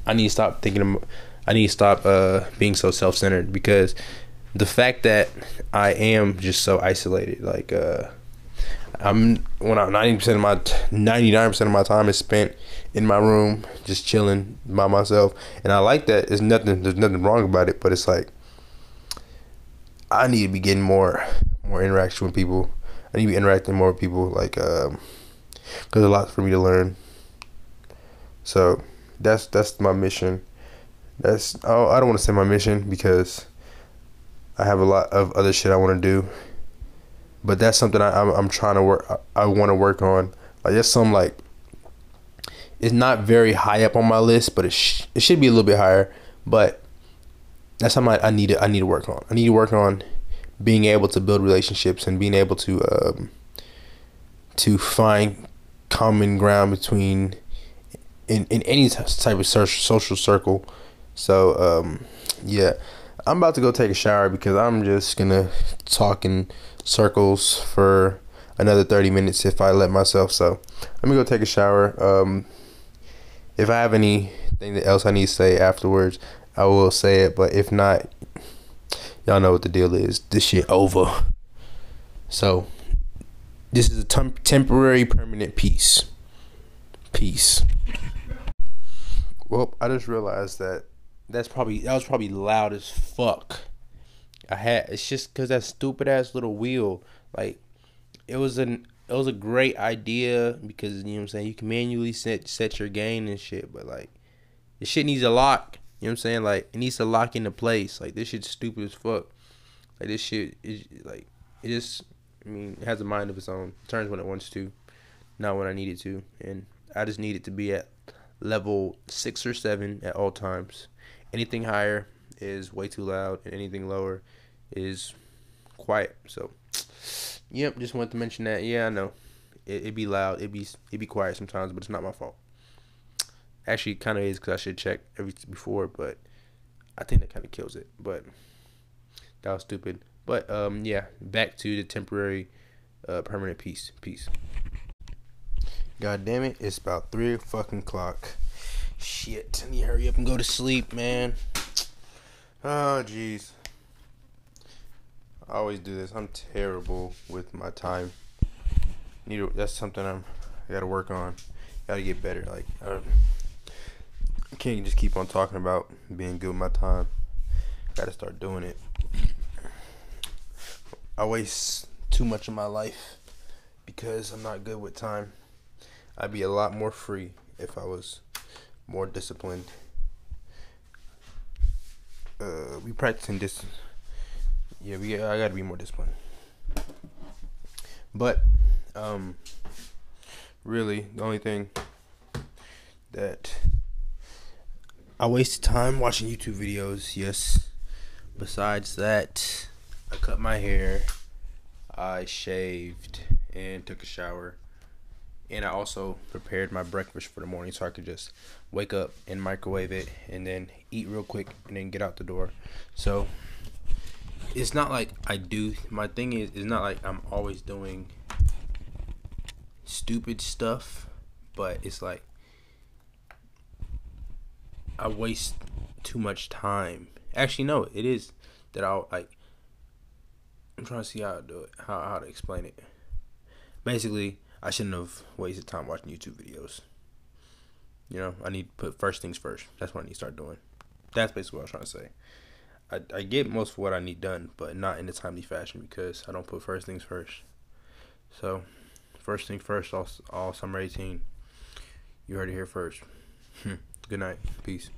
I 0.06 0.14
need 0.14 0.28
to 0.28 0.30
stop 0.30 0.62
thinking. 0.62 0.96
Of, 0.96 1.04
I 1.46 1.52
need 1.52 1.68
to 1.68 1.74
stop 1.74 2.06
uh 2.06 2.46
being 2.58 2.76
so 2.76 2.92
self 2.92 3.18
centered 3.18 3.52
because 3.52 3.94
the 4.56 4.66
fact 4.66 5.04
that 5.04 5.30
I 5.74 5.94
am 5.94 6.38
just 6.40 6.64
so 6.64 6.80
isolated, 6.80 7.42
like 7.42 7.72
uh, 7.72 8.10
I'm 9.00 9.44
when 9.60 9.78
I'm 9.78 9.92
ninety 9.92 10.18
percent 10.18 10.38
of 10.38 10.42
my 10.42 10.60
ninety 10.92 11.32
nine 11.32 11.50
percent 11.50 11.68
of 11.68 11.74
my 11.74 11.84
time 11.84 12.10
is 12.10 12.18
spent 12.18 12.56
in 12.94 13.06
my 13.06 13.18
room, 13.18 13.66
just 13.86 14.06
chilling 14.06 14.58
by 14.66 14.88
myself, 14.88 15.34
and 15.64 15.72
I 15.72 15.80
like 15.80 16.08
that. 16.08 16.28
There's 16.28 16.42
nothing, 16.42 16.84
there's 16.84 16.96
nothing 16.96 17.22
wrong 17.22 17.44
about 17.44 17.70
it, 17.70 17.80
but 17.80 17.92
it's 17.92 18.08
like 18.08 18.30
I 20.10 20.28
need 20.28 20.44
to 20.44 20.48
be 20.48 20.60
getting 20.60 20.84
more, 20.84 21.26
more 21.68 21.84
interaction 21.84 22.26
with 22.26 22.36
people. 22.36 22.72
I 23.14 23.18
need 23.18 23.26
to 23.26 23.32
be 23.32 23.36
interacting 23.36 23.76
more 23.76 23.92
with 23.92 24.00
people, 24.00 24.30
like 24.30 24.58
um, 24.58 25.00
there's 25.92 26.06
a 26.06 26.10
lot 26.10 26.32
for 26.32 26.42
me 26.42 26.52
to 26.52 26.60
learn. 26.60 26.96
So 28.44 28.82
that's 29.20 29.48
that's 29.48 29.80
my 29.80 29.94
mission. 29.94 30.42
That's 31.20 31.56
oh 31.64 31.88
I 31.90 32.00
don't 32.00 32.10
want 32.10 32.20
to 32.20 32.26
say 32.26 32.32
my 32.32 32.44
mission 32.44 32.90
because 32.90 33.46
I 34.58 34.66
have 34.66 34.80
a 34.80 34.86
lot 34.86 35.08
of 35.10 35.32
other 35.34 35.54
shit 35.54 35.72
I 35.72 35.76
want 35.76 36.02
to 36.02 36.08
do, 36.08 36.28
but 37.44 37.60
that's 37.60 37.78
something 37.78 38.02
I, 38.02 38.20
I'm, 38.20 38.30
I'm 38.30 38.50
trying 38.50 38.76
to 38.76 38.84
work. 38.84 39.06
I, 39.10 39.44
I 39.44 39.46
want 39.46 39.70
to 39.70 39.76
work 39.76 40.02
on. 40.02 40.34
Like 40.64 40.74
there's 40.74 40.90
some 40.90 41.12
like 41.12 41.38
it's 42.80 42.94
not 42.94 43.20
very 43.20 43.54
high 43.54 43.84
up 43.84 43.96
on 43.96 44.06
my 44.06 44.20
list, 44.20 44.56
but 44.56 44.66
it 44.66 44.74
sh- 44.74 45.04
it 45.16 45.22
should 45.22 45.40
be 45.40 45.48
a 45.48 45.52
little 45.52 45.64
bit 45.64 45.78
higher. 45.78 46.14
But 46.46 46.82
that's 47.80 47.94
something 47.94 48.14
I, 48.14 48.28
I 48.28 48.32
need 48.32 48.48
to 48.50 48.62
I 48.62 48.68
need 48.68 48.80
to 48.80 48.86
work 48.86 49.08
on. 49.10 49.24
I 49.30 49.34
need 49.34 49.46
to 49.46 49.54
work 49.54 49.74
on 49.74 50.04
being 50.64 50.86
able 50.86 51.08
to 51.10 51.20
build 51.20 51.42
relationships 51.42 52.08
and 52.08 52.20
being 52.20 52.34
able 52.34 52.56
to 52.56 52.82
um, 52.92 53.30
to 54.58 54.78
find 54.78 55.48
common 55.90 56.38
ground 56.38 56.72
between 56.72 57.36
in, 58.28 58.46
in 58.50 58.62
any 58.64 58.90
type 58.90 59.38
of 59.38 59.48
social 59.48 60.16
circle. 60.16 60.66
So 61.16 61.56
um, 61.58 62.06
yeah, 62.44 62.74
I'm 63.28 63.38
about 63.38 63.56
to 63.56 63.62
go 63.62 63.74
take 63.74 63.92
a 63.92 63.94
shower 63.94 64.30
because 64.30 64.56
I'm 64.56 64.86
just 64.86 65.18
gonna 65.18 65.50
talk 65.84 66.24
in 66.24 66.50
circles 66.86 67.62
for 67.62 68.22
another 68.58 68.86
30 68.86 69.10
minutes 69.10 69.46
if 69.46 69.60
I 69.60 69.72
let 69.72 69.90
myself. 69.92 70.32
So 70.32 70.62
let 71.04 71.10
me 71.10 71.12
go 71.12 71.26
take 71.26 71.42
a 71.42 71.46
shower. 71.46 72.02
Um, 72.02 72.46
if 73.58 73.70
I 73.70 73.82
have 73.82 73.94
anything 73.94 74.78
else 74.78 75.06
I 75.06 75.12
need 75.12 75.28
to 75.28 75.34
say 75.34 75.60
afterwards, 75.60 76.20
I 76.56 76.66
will 76.66 76.90
say 76.90 77.24
it. 77.24 77.36
But 77.36 77.54
if 77.54 77.70
not, 77.70 78.10
y'all 79.26 79.42
know 79.42 79.52
what 79.52 79.64
the 79.64 79.70
deal 79.70 79.94
is. 79.94 80.20
This 80.20 80.46
shit 80.46 80.70
over. 80.70 81.26
So 82.30 82.66
this 83.74 83.90
is 83.90 84.00
a 84.00 84.06
temp- 84.06 84.42
temporary, 84.44 85.04
permanent 85.04 85.58
peace. 85.58 86.06
Peace. 87.12 87.64
Well, 89.50 89.76
I 89.82 89.90
just 89.90 90.08
realized 90.08 90.60
that 90.60 90.86
that's 91.30 91.48
probably 91.48 91.80
that 91.80 91.94
was 91.94 92.06
probably 92.06 92.30
loud 92.30 92.74
as 92.74 92.90
fuck. 92.90 93.62
I 94.50 94.56
had 94.56 94.90
it's 94.90 95.08
just 95.08 95.34
cause 95.34 95.50
that 95.50 95.64
stupid 95.64 96.08
ass 96.08 96.34
little 96.34 96.56
wheel. 96.56 97.04
Like 97.36 97.60
it 98.28 98.38
was 98.38 98.58
an 98.58 98.88
it 99.08 99.14
was 99.14 99.28
a 99.28 99.34
great 99.34 99.78
idea 99.78 100.58
because 100.66 101.04
you 101.04 101.04
know 101.04 101.12
what 101.14 101.22
I'm 101.22 101.28
saying 101.30 101.48
you 101.48 101.54
can 101.54 101.68
manually 101.68 102.14
set 102.14 102.48
set 102.48 102.80
your 102.80 102.90
gain 102.90 103.28
and 103.28 103.40
shit, 103.40 103.72
but 103.74 103.86
like 103.86 104.10
this 104.80 104.90
shit 104.90 105.06
needs 105.06 105.24
a 105.24 105.30
lock. 105.30 105.80
You 106.00 106.06
know 106.06 106.12
what 106.12 106.12
I'm 106.12 106.18
saying? 106.18 106.44
Like 106.44 106.70
it 106.74 106.78
needs 106.78 106.98
to 106.98 107.06
lock 107.06 107.36
into 107.36 107.52
place. 107.52 108.00
Like 108.00 108.16
this 108.16 108.30
shit's 108.30 108.50
stupid 108.50 108.86
as 108.86 108.94
fuck. 108.94 109.28
Like 110.00 110.10
this 110.10 110.22
shit 110.22 110.58
is 110.64 110.86
like 111.04 111.28
it 111.64 111.70
just 111.70 112.04
I 112.46 112.50
mean 112.50 112.78
it 112.82 112.86
has 112.86 113.02
a 113.02 113.06
mind 113.06 113.30
of 113.30 113.38
its 113.38 113.50
own. 113.50 113.74
It 113.84 113.90
turns 113.90 114.10
when 114.10 114.20
it 114.20 114.26
wants 114.26 114.50
to, 114.52 114.72
not 115.40 115.58
when 115.58 115.68
I 115.68 115.74
need 115.74 115.90
it 115.90 116.00
to, 116.02 116.24
and 116.40 116.66
I 116.96 117.06
just 117.06 117.20
need 117.20 117.36
it 117.36 117.44
to 117.46 117.52
be 117.52 117.74
at 117.74 117.90
level 118.40 118.98
six 119.08 119.46
or 119.46 119.54
seven 119.54 120.00
at 120.04 120.16
all 120.16 120.32
times. 120.32 120.88
Anything 121.34 121.64
higher 121.64 122.08
is 122.40 122.74
way 122.74 122.88
too 122.88 123.04
loud, 123.04 123.40
and 123.46 123.54
anything 123.54 123.88
lower 123.88 124.22
is 124.72 125.14
quiet. 125.78 126.16
So, 126.28 126.52
yep, 127.52 127.78
just 127.78 127.94
wanted 127.94 128.12
to 128.12 128.18
mention 128.18 128.46
that. 128.46 128.64
Yeah, 128.64 128.88
I 128.88 128.90
know 128.90 129.12
it 129.68 129.88
it 129.88 129.96
be 129.96 130.08
loud, 130.08 130.42
it 130.42 130.52
be 130.52 130.68
it 130.92 130.98
be 130.98 131.06
quiet 131.06 131.38
sometimes, 131.38 131.72
but 131.74 131.84
it's 131.84 131.90
not 131.90 132.04
my 132.04 132.12
fault. 132.12 132.36
Actually, 133.68 133.96
kind 133.96 134.18
of 134.18 134.24
is 134.24 134.40
because 134.40 134.54
I 134.54 134.58
should 134.58 134.78
check 134.78 135.02
every 135.20 135.34
before, 135.50 135.88
but 135.88 136.18
I 136.98 137.04
think 137.04 137.22
that 137.22 137.34
kind 137.34 137.46
of 137.46 137.52
kills 137.52 137.76
it. 137.76 137.88
But 138.00 138.24
that 139.42 139.52
was 139.52 139.62
stupid. 139.62 140.00
But 140.26 140.50
um, 140.50 140.86
yeah, 140.86 141.06
back 141.22 141.58
to 141.58 141.76
the 141.76 141.84
temporary, 141.84 142.48
uh, 143.08 143.22
permanent 143.22 143.58
peace. 143.58 143.92
Peace. 144.02 144.30
God 146.00 146.24
damn 146.26 146.44
it! 146.44 146.58
It's 146.60 146.78
about 146.78 147.12
three 147.12 147.38
fucking 147.38 147.82
clock. 147.82 148.38
Shit, 148.98 149.64
I 149.66 149.72
need 149.72 149.82
to 149.82 149.88
hurry 149.88 150.08
up 150.08 150.18
and 150.18 150.26
go 150.26 150.38
to 150.38 150.44
sleep, 150.44 150.94
man. 150.94 151.36
Oh, 152.64 153.04
jeez. 153.06 153.52
I 155.50 155.54
always 155.54 155.80
do 155.80 155.96
this. 155.96 156.12
I'm 156.14 156.28
terrible 156.30 157.14
with 157.30 157.54
my 157.54 157.70
time. 157.70 158.12
Need 159.26 159.38
to, 159.38 159.52
that's 159.56 159.74
something 159.74 160.06
I'm. 160.06 160.26
I 160.70 160.74
gotta 160.74 160.86
work 160.86 161.10
on. 161.10 161.36
Gotta 161.88 162.02
get 162.02 162.22
better. 162.22 162.44
Like 162.44 162.66
uh, 162.86 163.00
I 164.52 164.56
can't 164.58 164.84
just 164.84 164.98
keep 164.98 165.16
on 165.16 165.28
talking 165.28 165.58
about 165.58 165.90
being 166.16 166.38
good 166.38 166.50
with 166.50 166.58
my 166.58 166.70
time. 166.70 167.08
Gotta 167.96 168.12
start 168.12 168.40
doing 168.40 168.64
it. 168.64 168.78
I 171.18 171.26
waste 171.26 171.88
too 172.12 172.26
much 172.26 172.48
of 172.48 172.54
my 172.54 172.66
life 172.66 173.18
because 173.86 174.34
I'm 174.34 174.44
not 174.44 174.64
good 174.64 174.82
with 174.82 174.96
time. 174.96 175.32
I'd 176.18 176.32
be 176.34 176.42
a 176.42 176.50
lot 176.50 176.76
more 176.76 176.92
free 176.92 177.32
if 177.58 177.78
I 177.78 177.86
was 177.86 178.20
more 178.88 179.06
disciplined. 179.06 179.66
Uh, 182.40 182.80
we 182.84 182.92
practicing 182.94 183.40
this. 183.40 183.64
Yeah, 184.82 184.98
we. 184.98 185.16
I 185.16 185.38
gotta 185.38 185.54
be 185.54 185.64
more 185.64 185.78
disciplined. 185.78 186.14
But, 188.14 188.42
um, 188.96 189.36
really, 190.64 191.08
the 191.16 191.24
only 191.24 191.38
thing 191.38 191.70
that 193.12 193.54
I 195.20 195.28
wasted 195.28 195.64
time 195.64 196.00
watching 196.00 196.30
YouTube 196.30 196.56
videos. 196.56 197.16
Yes. 197.16 197.70
Besides 198.38 198.96
that, 198.98 199.68
I 200.12 200.16
cut 200.18 200.40
my 200.40 200.58
hair, 200.58 201.02
I 201.96 202.26
shaved, 202.26 203.22
and 203.52 203.84
took 203.84 204.04
a 204.04 204.06
shower 204.06 204.58
and 205.50 205.64
I 205.64 205.70
also 205.70 206.18
prepared 206.32 206.72
my 206.72 206.84
breakfast 206.84 207.28
for 207.28 207.40
the 207.40 207.46
morning 207.46 207.72
so 207.72 207.86
I 207.86 207.90
could 207.90 208.06
just 208.06 208.32
wake 208.72 208.94
up 208.94 209.12
and 209.28 209.42
microwave 209.42 209.92
it 209.92 210.10
and 210.28 210.46
then 210.46 210.70
eat 210.92 211.08
real 211.08 211.24
quick 211.24 211.48
and 211.68 211.78
then 211.78 211.90
get 211.90 212.02
out 212.02 212.18
the 212.18 212.24
door. 212.24 212.52
So 212.96 213.28
it's 214.56 214.74
not 214.74 214.90
like 214.90 215.10
I 215.26 215.38
do 215.38 215.74
my 215.90 216.08
thing 216.08 216.34
is 216.34 216.52
it's 216.54 216.66
not 216.66 216.82
like 216.82 217.06
I'm 217.06 217.22
always 217.32 217.62
doing 217.62 218.08
stupid 219.86 220.42
stuff, 220.42 221.08
but 221.56 221.80
it's 221.82 222.02
like 222.02 222.24
I 225.00 225.08
waste 225.08 225.56
too 226.04 226.20
much 226.20 226.50
time. 226.50 227.08
Actually 227.36 227.66
no, 227.66 227.88
it 227.94 228.06
is 228.06 228.34
that 228.74 228.84
I'll 228.84 229.08
like 229.12 229.30
I'm 230.78 230.86
trying 230.86 231.02
to 231.02 231.06
see 231.06 231.22
how 231.22 231.36
to 231.36 231.42
do 231.42 231.60
it, 231.62 231.72
how 231.78 232.02
how 232.02 232.20
to 232.20 232.26
explain 232.26 232.66
it. 232.66 232.78
Basically, 233.84 234.40
I 234.68 234.70
shouldn't 234.70 234.96
have 234.96 235.24
wasted 235.38 235.66
time 235.66 235.88
watching 235.88 236.12
YouTube 236.12 236.34
videos. 236.34 236.82
You 238.10 238.20
know, 238.20 238.36
I 238.44 238.50
need 238.50 238.64
to 238.64 238.74
put 238.76 239.00
first 239.00 239.22
things 239.22 239.38
first. 239.38 239.66
That's 239.80 239.94
what 239.94 240.02
I 240.02 240.04
need 240.04 240.10
to 240.10 240.16
start 240.16 240.36
doing. 240.36 240.58
That's 241.16 241.32
basically 241.32 241.60
what 241.60 241.62
I 241.62 241.64
was 241.64 241.72
trying 241.72 241.84
to 241.84 241.90
say. 241.90 242.10
I, 243.16 243.20
I 243.20 243.24
get 243.24 243.50
most 243.50 243.72
of 243.72 243.78
what 243.78 243.94
I 243.94 244.00
need 244.00 244.20
done, 244.20 244.50
but 244.58 244.76
not 244.76 245.00
in 245.00 245.08
a 245.08 245.14
timely 245.14 245.42
fashion 245.42 245.88
because 245.90 246.26
I 246.28 246.34
don't 246.34 246.46
put 246.46 246.64
first 246.64 246.86
things 246.86 247.02
first. 247.02 247.44
So, 248.42 248.64
first 249.18 249.48
thing 249.48 249.60
first, 249.60 249.94
all, 249.94 250.10
all 250.32 250.52
summer 250.52 250.82
18. 250.82 251.22
You 252.28 252.36
heard 252.36 252.50
it 252.50 252.52
here 252.52 252.66
first. 252.66 253.00
Good 254.10 254.20
night. 254.20 254.40
Peace. 254.66 254.90